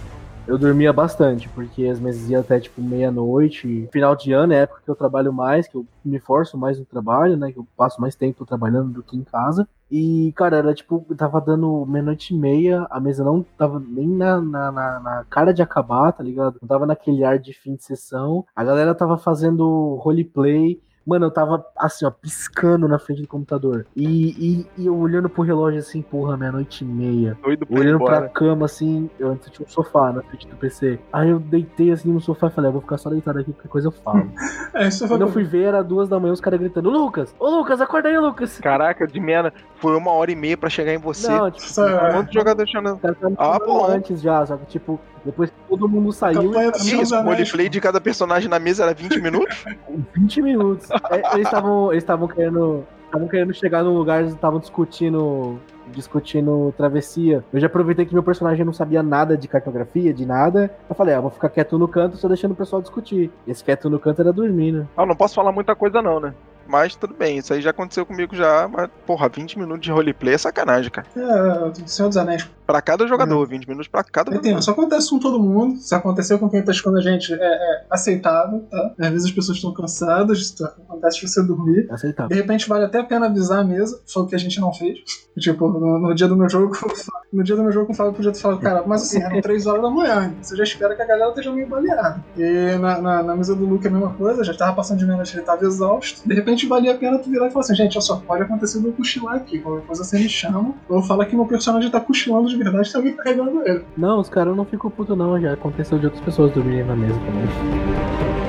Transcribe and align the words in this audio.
eu 0.45 0.57
dormia 0.57 0.91
bastante, 0.91 1.47
porque 1.47 1.85
as 1.85 2.01
mesas 2.01 2.29
iam 2.29 2.41
até 2.41 2.59
tipo 2.59 2.81
meia-noite. 2.81 3.87
Final 3.93 4.13
de 4.13 4.33
ano 4.33 4.51
é 4.51 4.63
época 4.63 4.81
que 4.83 4.91
eu 4.91 4.95
trabalho 4.95 5.31
mais, 5.31 5.69
que 5.69 5.75
eu 5.75 5.85
me 6.03 6.19
forço 6.19 6.57
mais 6.57 6.77
no 6.77 6.83
trabalho, 6.83 7.37
né? 7.37 7.53
Que 7.53 7.59
eu 7.59 7.67
passo 7.77 8.01
mais 8.01 8.13
tempo 8.13 8.45
trabalhando 8.45 8.91
do 8.91 9.01
que 9.01 9.15
em 9.15 9.23
casa. 9.23 9.65
E, 9.89 10.33
cara, 10.35 10.57
era 10.57 10.73
tipo, 10.73 11.05
tava 11.15 11.39
dando 11.39 11.85
meia-noite 11.85 12.33
e 12.33 12.37
meia, 12.37 12.85
a 12.89 12.99
mesa 12.99 13.23
não 13.23 13.41
tava 13.57 13.79
nem 13.79 14.09
na, 14.09 14.41
na, 14.41 14.69
na, 14.69 14.99
na, 14.99 15.25
cara 15.29 15.53
de 15.53 15.61
acabar, 15.61 16.11
tá 16.11 16.21
ligado? 16.21 16.57
Não 16.61 16.67
tava 16.67 16.85
naquele 16.85 17.23
ar 17.23 17.39
de 17.39 17.53
fim 17.53 17.75
de 17.75 17.85
sessão. 17.85 18.45
A 18.53 18.65
galera 18.65 18.93
tava 18.93 19.17
fazendo 19.17 19.95
roleplay. 19.95 20.81
Mano, 21.07 21.27
eu 21.27 21.31
tava 21.31 21.65
assim, 21.77 22.05
ó, 22.05 22.11
piscando 22.11 22.85
na 22.85 22.99
frente 22.99 23.21
do 23.21 23.27
computador. 23.29 23.85
E, 23.95 24.05
e, 24.05 24.67
e 24.77 24.85
eu 24.87 24.97
olhando 24.97 25.29
pro 25.29 25.41
relógio 25.41 25.79
assim, 25.79 26.01
porra, 26.01 26.35
meia-noite 26.35 26.83
e 26.83 26.87
meia. 26.87 27.37
Doido 27.41 27.65
pra 27.65 27.79
olhando 27.79 28.03
pra 28.03 28.27
cama 28.27 28.65
assim, 28.65 29.09
eu 29.17 29.31
antes 29.31 29.49
tinha 29.49 29.65
um 29.65 29.69
sofá 29.69 30.11
na 30.11 30.21
frente 30.21 30.45
do 30.45 30.57
PC. 30.57 30.99
Aí 31.13 31.29
eu 31.29 31.39
deitei 31.39 31.91
assim 31.91 32.11
no 32.11 32.19
sofá 32.19 32.47
e 32.47 32.49
falei, 32.51 32.67
ah, 32.67 32.73
vou 32.73 32.81
ficar 32.81 32.97
só 32.97 33.09
deitado 33.09 33.39
aqui, 33.39 33.53
qualquer 33.53 33.69
coisa 33.69 33.87
eu 33.87 33.91
falo. 33.91 34.29
é, 34.75 34.89
isso 34.89 35.07
Quando 35.07 35.21
eu 35.21 35.29
fui 35.29 35.45
ver, 35.45 35.63
era 35.63 35.81
duas 35.81 36.09
da 36.09 36.19
manhã, 36.19 36.33
os 36.33 36.41
caras 36.41 36.59
gritando, 36.59 36.89
Lucas! 36.89 37.33
Ô 37.39 37.49
Lucas, 37.49 37.79
acorda 37.79 38.09
aí, 38.09 38.19
Lucas! 38.19 38.59
Caraca, 38.59 39.07
de 39.07 39.21
meia, 39.21 39.53
foi 39.77 39.95
uma 39.95 40.11
hora 40.11 40.29
e 40.29 40.35
meia 40.35 40.57
pra 40.57 40.69
chegar 40.69 40.93
em 40.93 40.97
você. 40.97 41.31
Não, 41.31 41.49
tipo, 41.49 41.73
quantos 42.11 42.33
jogadores 42.33 42.69
tinham? 42.69 42.99
Ah, 43.37 43.59
bom. 43.59 43.85
Antes 43.85 44.21
já, 44.21 44.45
só 44.45 44.57
que 44.57 44.65
tipo, 44.65 44.99
depois 45.27 45.49
que 45.49 45.55
todo 45.67 45.87
mundo 45.87 46.11
saiu. 46.11 46.53
E 46.53 47.01
isso, 47.01 47.15
o 47.15 47.21
roleplay 47.21 47.69
de 47.69 47.81
cada 47.81 47.99
personagem 47.99 48.49
na 48.49 48.59
mesa 48.59 48.83
era 48.83 48.93
20 48.93 49.21
minutos? 49.21 49.65
20 50.15 50.41
minutos. 50.41 50.89
É, 51.11 51.35
eles 51.35 51.45
estavam 51.47 51.91
eles 51.91 52.05
querendo. 52.33 52.85
Estavam 53.05 53.27
querendo 53.29 53.53
chegar 53.53 53.83
num 53.83 53.97
lugar, 53.97 54.21
eles 54.21 54.33
estavam 54.33 54.59
discutindo. 54.59 55.59
Discutindo 55.89 56.73
travessia. 56.75 57.45
Eu 57.53 57.61
já 57.61 57.67
aproveitei 57.67 58.05
que 58.05 58.13
meu 58.13 58.23
personagem 58.23 58.65
não 58.65 58.73
sabia 58.73 59.01
nada 59.01 59.37
de 59.37 59.47
cartografia, 59.47 60.13
de 60.13 60.25
nada. 60.25 60.69
Eu 60.89 60.93
falei, 60.93 61.15
ah, 61.15 61.21
vou 61.21 61.31
ficar 61.31 61.47
quieto 61.47 61.77
no 61.77 61.87
canto, 61.87 62.17
só 62.17 62.27
deixando 62.27 62.51
o 62.51 62.55
pessoal 62.55 62.81
discutir. 62.81 63.31
Esse 63.47 63.63
quieto 63.63 63.89
no 63.89 63.97
canto 63.97 64.21
era 64.21 64.33
dormindo. 64.33 64.85
Ah, 64.97 65.05
não 65.05 65.15
posso 65.15 65.35
falar 65.35 65.53
muita 65.53 65.73
coisa, 65.75 66.01
não, 66.01 66.19
né? 66.19 66.33
Mas 66.67 66.95
tudo 66.95 67.13
bem, 67.13 67.37
isso 67.37 67.53
aí 67.53 67.61
já 67.61 67.71
aconteceu 67.71 68.05
comigo 68.05 68.35
já. 68.35 68.67
Mas, 68.67 68.89
porra, 69.05 69.29
20 69.29 69.59
minutos 69.59 69.83
de 69.83 69.91
roleplay 69.91 70.35
é 70.35 70.37
sacanagem, 70.37 70.91
cara. 70.91 71.07
É, 71.15 71.87
Senhor 71.87 72.07
dos 72.07 72.17
Anéis. 72.17 72.47
Pra 72.65 72.81
cada 72.81 73.07
jogador, 73.07 73.43
é. 73.43 73.47
20 73.47 73.67
minutos 73.67 73.87
pra 73.87 74.03
cada 74.03 74.31
jogador. 74.31 74.59
Isso 74.59 74.71
acontece 74.71 75.09
com 75.09 75.19
todo 75.19 75.39
mundo. 75.39 75.79
Se 75.79 75.95
aconteceu 75.95 76.37
com 76.37 76.49
quem 76.49 76.61
tá 76.61 76.71
escutando 76.71 76.97
a 76.97 77.01
gente, 77.01 77.33
é, 77.33 77.37
é 77.37 77.85
aceitável, 77.89 78.59
tá? 78.69 78.93
Às 78.99 79.09
vezes 79.09 79.25
as 79.25 79.31
pessoas 79.31 79.57
estão 79.57 79.73
cansadas, 79.73 80.51
tá? 80.51 80.73
acontece 80.97 81.19
de 81.19 81.27
você 81.27 81.43
dormir. 81.43 81.87
Aceitável. 81.89 82.29
De 82.29 82.35
repente 82.35 82.67
vale 82.67 82.85
até 82.85 82.99
a 82.99 83.03
pena 83.03 83.27
avisar 83.27 83.59
a 83.59 83.63
mesa, 83.63 84.01
foi 84.05 84.23
o 84.23 84.27
que 84.27 84.35
a 84.35 84.39
gente 84.39 84.59
não 84.59 84.73
fez. 84.73 84.99
Tipo, 85.37 85.69
no, 85.69 85.99
no 85.99 86.15
dia 86.15 86.27
do 86.27 86.35
meu 86.35 86.49
jogo, 86.49 86.75
no 87.31 87.43
dia 87.43 87.55
do 87.55 87.61
meu 87.61 87.71
jogo 87.71 87.85
com 87.85 87.93
o 87.93 87.95
Fábio 87.95 88.13
podia 88.13 88.31
ter 88.31 88.39
falado, 88.39 88.59
cara, 88.59 88.83
mas 88.87 89.03
assim, 89.03 89.21
eram 89.21 89.39
3 89.39 89.67
horas 89.67 89.83
da 89.83 89.89
manhã, 89.91 90.33
você 90.41 90.55
já 90.55 90.63
espera 90.63 90.95
que 90.95 91.01
a 91.03 91.05
galera 91.05 91.29
esteja 91.29 91.51
meio 91.51 91.67
baleada. 91.67 92.23
E 92.35 92.75
na, 92.79 92.99
na, 92.99 93.21
na, 93.21 93.35
mesa 93.35 93.55
do 93.55 93.63
Luke 93.63 93.85
é 93.85 93.89
a 93.89 93.93
mesma 93.93 94.13
coisa, 94.13 94.43
já 94.43 94.55
tava 94.55 94.75
passando 94.75 94.97
de 94.97 95.05
menos, 95.05 95.31
ele 95.31 95.43
tava 95.43 95.63
exausto. 95.63 96.27
De 96.27 96.33
repente 96.33 96.56
valia 96.65 96.93
a 96.93 96.97
pena 96.97 97.19
tu 97.19 97.29
virar 97.29 97.47
e 97.47 97.51
falar 97.51 97.65
assim, 97.65 97.75
gente, 97.75 97.97
olha 97.97 98.01
só, 98.01 98.17
pode 98.17 98.43
acontecer 98.43 98.79
de 98.79 98.85
eu 98.85 98.93
cochilar 98.93 99.35
aqui, 99.35 99.59
qualquer 99.59 99.85
coisa 99.85 100.03
você 100.03 100.17
me 100.17 100.29
chama, 100.29 100.73
ou 100.89 101.01
fala 101.03 101.25
que 101.25 101.35
meu 101.35 101.45
personagem 101.45 101.91
tá 101.91 101.99
cochilando 101.99 102.49
de 102.49 102.57
verdade, 102.57 102.91
tá 102.91 102.99
me 102.99 103.11
carregando 103.11 103.61
ele. 103.67 103.83
Não, 103.97 104.19
os 104.19 104.29
caras 104.29 104.55
não 104.55 104.65
ficam 104.65 104.89
puto 104.89 105.15
não, 105.15 105.39
já 105.39 105.53
aconteceu 105.53 105.99
de 105.99 106.05
outras 106.05 106.23
pessoas 106.23 106.51
dormirem 106.51 106.85
na 106.85 106.95
mesa 106.95 107.19
também. 107.19 108.46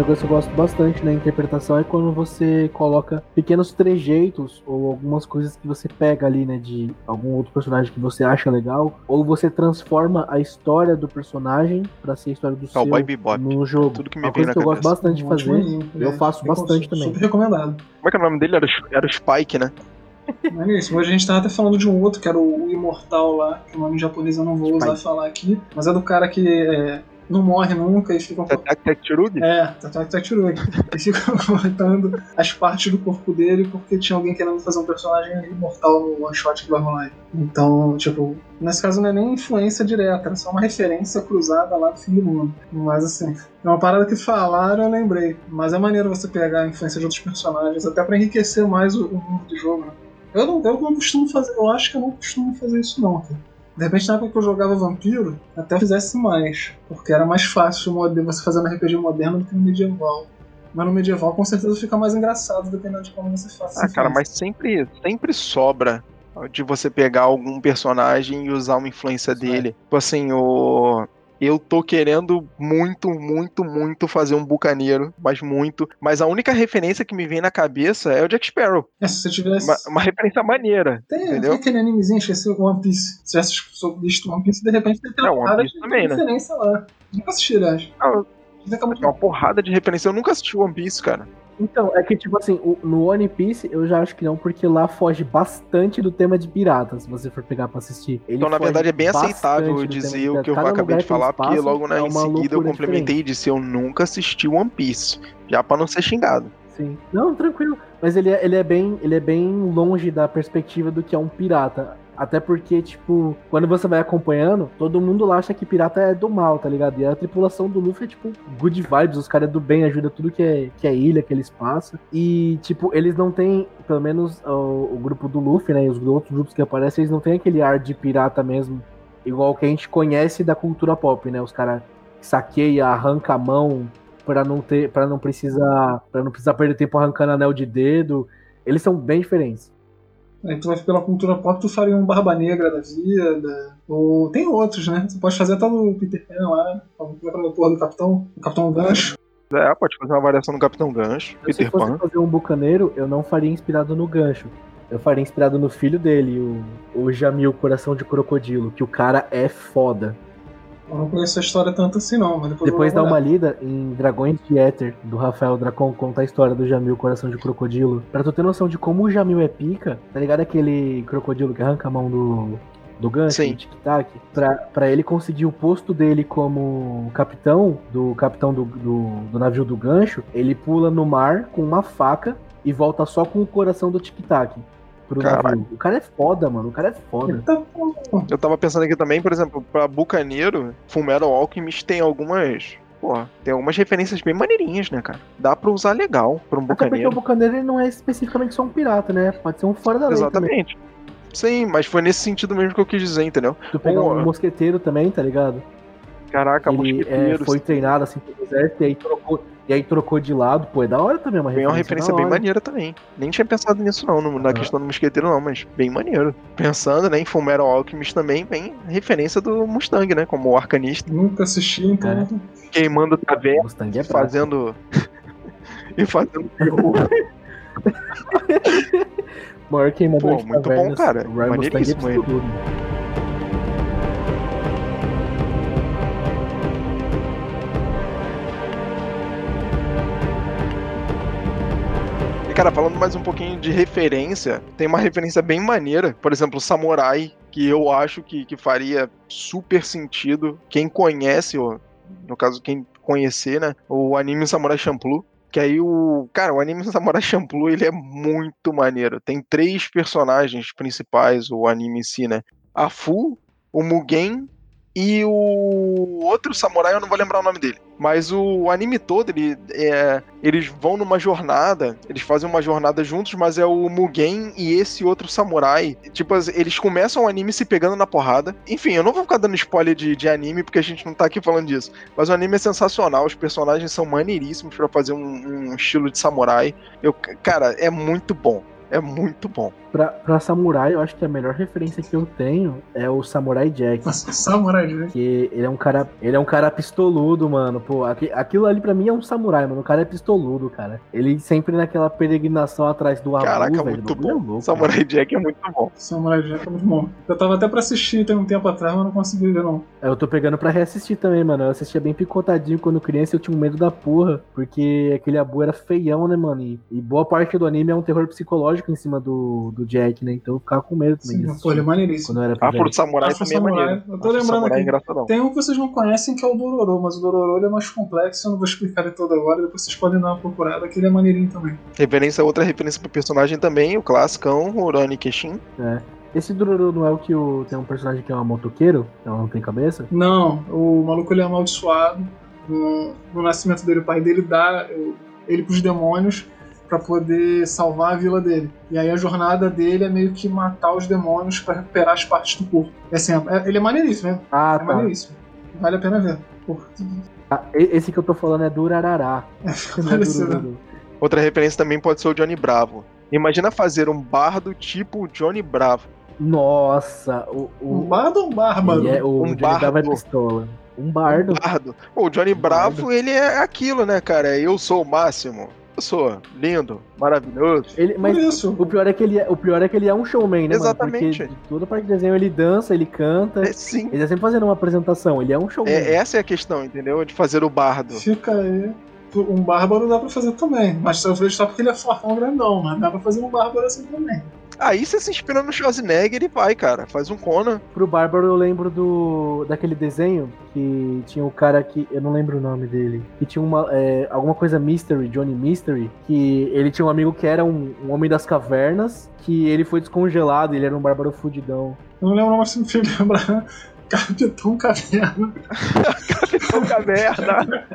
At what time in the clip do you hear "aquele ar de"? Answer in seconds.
127.36-127.94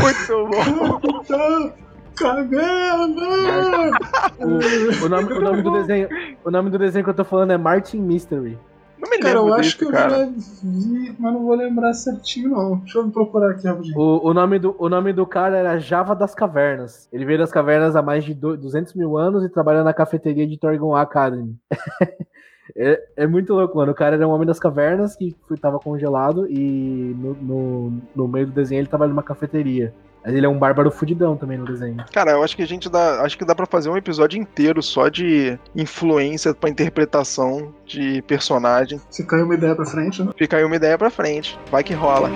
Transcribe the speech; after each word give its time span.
Muito 0.00 0.46
bom. 0.46 1.00
Capitão 1.00 1.72
Caverna! 2.16 3.90
O, 4.38 5.04
o 5.04 5.08
nome, 5.08 5.32
o 5.32 5.40
nome 5.40 5.62
do 5.62 5.72
desenho, 5.72 6.08
o 6.44 6.50
nome 6.50 6.70
do 6.70 6.78
desenho 6.78 7.04
que 7.04 7.10
eu 7.10 7.14
tô 7.14 7.24
falando 7.24 7.52
é 7.52 7.58
Martin 7.58 7.98
Mystery. 7.98 8.58
Não 8.98 9.10
me 9.10 9.18
Cara, 9.18 9.40
lembro 9.40 9.52
eu 9.52 9.56
desse, 9.56 9.68
acho 9.68 9.78
que 9.78 9.84
eu 9.84 9.90
cara. 9.90 10.10
já 10.10 10.26
vi, 10.62 11.16
mas 11.18 11.32
não 11.32 11.42
vou 11.42 11.56
lembrar 11.56 11.92
certinho, 11.92 12.50
não. 12.50 12.76
Deixa 12.78 12.98
eu 12.98 13.10
procurar 13.10 13.50
aqui 13.50 13.66
rapidinho. 13.66 13.98
O, 13.98 14.28
o, 14.28 14.32
nome 14.34 14.60
do, 14.60 14.76
o 14.78 14.88
nome 14.88 15.12
do 15.12 15.26
cara 15.26 15.56
era 15.56 15.78
Java 15.78 16.14
das 16.14 16.34
Cavernas. 16.36 17.08
Ele 17.12 17.24
veio 17.24 17.38
das 17.38 17.50
cavernas 17.50 17.96
há 17.96 18.02
mais 18.02 18.24
de 18.24 18.32
do- 18.32 18.56
200 18.56 18.94
mil 18.94 19.18
anos 19.18 19.44
e 19.44 19.48
trabalha 19.48 19.82
na 19.82 19.92
cafeteria 19.92 20.46
de 20.46 20.56
Torgon 20.56 20.94
Academy. 20.94 21.56
é, 22.76 23.02
é 23.16 23.26
muito 23.26 23.52
louco, 23.54 23.76
mano. 23.76 23.90
O 23.90 23.94
cara 23.94 24.14
era 24.14 24.28
um 24.28 24.30
homem 24.30 24.46
das 24.46 24.60
cavernas 24.60 25.16
que 25.16 25.34
foi, 25.48 25.56
tava 25.56 25.80
congelado 25.80 26.46
e 26.48 27.12
no, 27.18 27.34
no, 27.34 27.92
no 28.14 28.28
meio 28.28 28.46
do 28.46 28.52
desenho 28.52 28.80
ele 28.80 28.88
trabalha 28.88 29.10
numa 29.10 29.22
cafeteria. 29.24 29.92
Mas 30.24 30.34
ele 30.34 30.46
é 30.46 30.48
um 30.48 30.58
bárbaro 30.58 30.90
fudidão 30.90 31.36
também 31.36 31.58
no 31.58 31.64
desenho. 31.64 32.04
Cara, 32.12 32.32
eu 32.32 32.42
acho 32.42 32.56
que 32.56 32.62
a 32.62 32.66
gente 32.66 32.88
dá. 32.88 33.22
Acho 33.22 33.36
que 33.36 33.44
dá 33.44 33.54
pra 33.54 33.66
fazer 33.66 33.90
um 33.90 33.96
episódio 33.96 34.40
inteiro 34.40 34.82
só 34.82 35.08
de 35.08 35.58
influência 35.74 36.54
pra 36.54 36.70
interpretação 36.70 37.74
de 37.84 38.22
personagem. 38.22 39.00
Se 39.10 39.24
caiu 39.24 39.44
uma 39.44 39.54
ideia 39.54 39.74
pra 39.74 39.84
frente, 39.84 40.22
né? 40.22 40.32
Fica 40.36 40.56
aí 40.56 40.64
uma 40.64 40.76
ideia 40.76 40.96
pra 40.96 41.10
frente. 41.10 41.58
Vai 41.70 41.82
que 41.82 41.94
rola. 41.94 42.30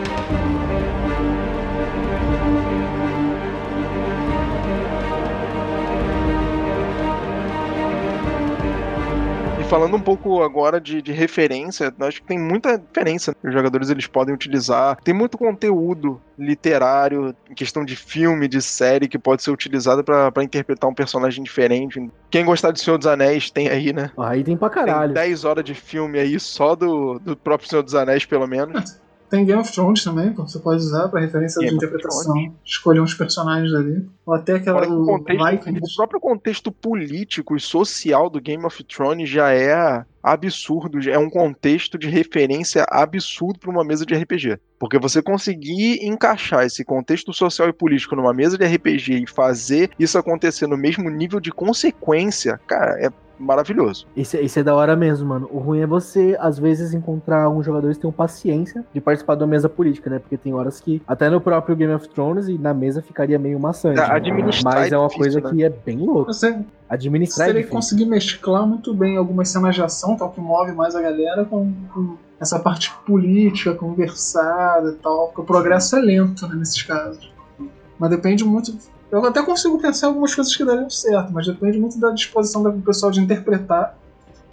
Falando 9.67 9.97
um 9.97 10.01
pouco 10.01 10.43
agora 10.43 10.81
de, 10.81 11.03
de 11.03 11.12
referência, 11.12 11.93
eu 11.99 12.07
acho 12.07 12.23
que 12.23 12.29
tem 12.29 12.39
muita 12.39 12.79
que 12.79 13.49
os 13.49 13.53
jogadores 13.53 13.91
eles 13.91 14.07
podem 14.07 14.35
utilizar. 14.35 14.97
Tem 15.03 15.14
muito 15.14 15.37
conteúdo 15.37 16.21
literário, 16.39 17.35
em 17.51 17.55
questão 17.55 17.85
de 17.85 17.97
filme, 17.97 18.49
de 18.49 18.61
série, 18.62 19.09
que 19.09 19.19
pode 19.19 19.43
ser 19.43 19.51
utilizado 19.51 20.05
pra 20.05 20.31
pra 20.31 20.45
interpretar 20.45 20.89
um 20.89 20.95
personagem 20.95 21.43
diferente. 21.43 22.11
Quem 22.31 22.45
gostar 22.45 22.71
de 22.73 22.81
Senhor 22.81 22.99
dos 22.99 23.07
Anéis 23.07 23.51
tem 23.51 23.69
aí, 23.69 23.93
né? 23.93 24.11
Aí 24.19 24.45
tem 24.45 24.57
pra 24.57 24.71
caralho. 24.71 25.14
Tem 25.14 25.23
10 25.25 25.45
horas 25.45 25.64
de 25.64 25.75
filme 25.75 26.19
aí 26.19 26.39
só 26.39 26.75
do, 26.75 27.19
do 27.19 27.37
próprio 27.37 27.69
Senhor 27.69 27.83
dos 27.83 27.95
Anéis, 27.95 28.25
pelo 28.25 28.47
menos. 28.47 29.01
Tem 29.29 29.45
Game 29.45 29.61
of 29.61 29.72
Thrones 29.72 30.05
também, 30.05 30.31
que 30.31 30.37
você 30.37 30.59
pode 30.59 30.79
usar 30.79 31.09
pra 31.09 31.20
referência 31.20 31.59
Game 31.59 31.70
de 31.70 31.77
interpretação. 31.77 32.55
Escolher 32.64 33.01
uns 33.01 33.14
personagens 33.14 33.74
ali. 33.74 34.07
Ou 34.24 34.35
até 34.35 34.55
aquela 34.55 34.87
do 34.87 35.05
contexto, 35.05 35.45
Vikings. 35.45 35.93
o 35.93 35.97
próprio 35.97 36.20
contexto 36.20 36.72
político 36.72 37.57
e 37.57 37.61
social 37.61 38.31
do 38.31 38.41
Game 38.41 38.64
of 38.64 38.85
Thrones 38.85 39.29
já 39.29 39.53
é 39.53 40.05
absurdo, 40.22 40.99
é 41.09 41.18
um 41.18 41.31
contexto 41.31 41.97
de 41.97 42.09
referência 42.09 42.85
absurdo 42.91 43.61
para 43.61 43.70
uma 43.70 43.85
mesa 43.85 44.05
de 44.05 44.14
RPG. 44.14 44.59
Porque 44.79 44.99
você 44.99 45.22
conseguir 45.22 46.05
encaixar 46.05 46.64
esse 46.64 46.85
contexto 46.85 47.33
social 47.33 47.68
e 47.68 47.72
político 47.72 48.16
numa 48.16 48.35
mesa 48.35 48.59
de 48.59 48.64
RPG 48.64 49.22
e 49.22 49.27
fazer 49.27 49.91
isso 49.99 50.18
acontecer 50.18 50.66
no 50.66 50.77
mesmo 50.77 51.09
nível 51.09 51.41
de 51.41 51.51
consequência, 51.51 52.61
cara, 52.66 52.99
é 53.01 53.11
maravilhoso. 53.39 54.07
Isso, 54.16 54.37
isso 54.37 54.59
é 54.59 54.62
da 54.62 54.74
hora 54.74 54.97
mesmo, 54.97 55.28
mano. 55.28 55.49
O 55.53 55.59
ruim 55.59 55.80
é 55.80 55.87
você, 55.87 56.37
às 56.41 56.59
vezes, 56.59 56.95
encontrar 56.95 57.45
alguns 57.45 57.64
jogadores 57.64 57.97
que 57.97 58.03
tenham 58.03 58.12
paciência 58.12 58.84
de 58.93 59.01
participar 59.01 59.34
da 59.34 59.47
mesa 59.47 59.68
política, 59.68 60.11
né? 60.11 60.18
Porque 60.18 60.37
tem 60.37 60.55
horas 60.55 60.80
que, 60.80 61.03
até 61.07 61.28
no 61.28 61.41
próprio 61.41 61.76
Game 61.76 61.93
of 61.93 62.09
Thrones 62.09 62.49
e 62.49 62.59
na 62.59 62.72
mesa 62.72 63.03
ficaria 63.03 63.39
meio 63.39 63.59
maçante. 63.59 63.99
É, 64.01 64.09
né? 64.09 64.14
administrar 64.14 64.74
Mas 64.74 64.93
é 64.93 64.95
é 64.95 64.99
uma 64.99 65.09
difícil, 65.09 65.22
coisa 65.22 65.41
né? 65.41 65.51
que 65.51 65.64
é 65.64 65.70
bem 65.70 65.99
louca. 65.99 66.32
Você 66.32 66.59
Administrar 66.89 67.49
é 67.49 67.53
teria 67.53 67.62
que 67.62 67.68
difícil. 67.68 67.97
conseguir 67.97 68.07
mesclar 68.07 68.66
muito 68.66 68.95
bem 68.95 69.16
algumas 69.16 69.49
cenas 69.49 69.74
de 69.74 69.82
ação, 69.82 70.16
tal 70.16 70.30
que 70.30 70.41
move 70.41 70.72
mais 70.72 70.95
a 70.95 71.03
galera, 71.03 71.45
com, 71.45 71.72
com 71.93 72.16
essa 72.41 72.59
parte 72.61 72.93
política, 73.05 73.74
conversada 73.74 74.91
e 74.91 74.95
tal. 74.95 75.26
Porque 75.26 75.41
o 75.41 75.45
progresso 75.45 75.97
é 75.97 76.01
lento 76.01 76.47
né, 76.47 76.55
nesses 76.55 76.82
casos. 76.82 77.32
Mas 77.99 78.11
depende 78.11 78.45
muito. 78.45 78.76
Eu 79.11 79.24
até 79.24 79.42
consigo 79.42 79.80
pensar 79.80 80.07
em 80.07 80.11
algumas 80.11 80.34
coisas 80.34 80.54
que 80.54 80.64
dariam 80.64 80.90
certo, 80.90 81.32
mas 81.32 81.46
depende 81.46 81.78
muito 81.78 81.98
da 81.98 82.11
disposição 82.11 82.62
do 82.62 82.72
pessoal 82.82 83.12
de 83.12 83.20
interpretar. 83.20 83.96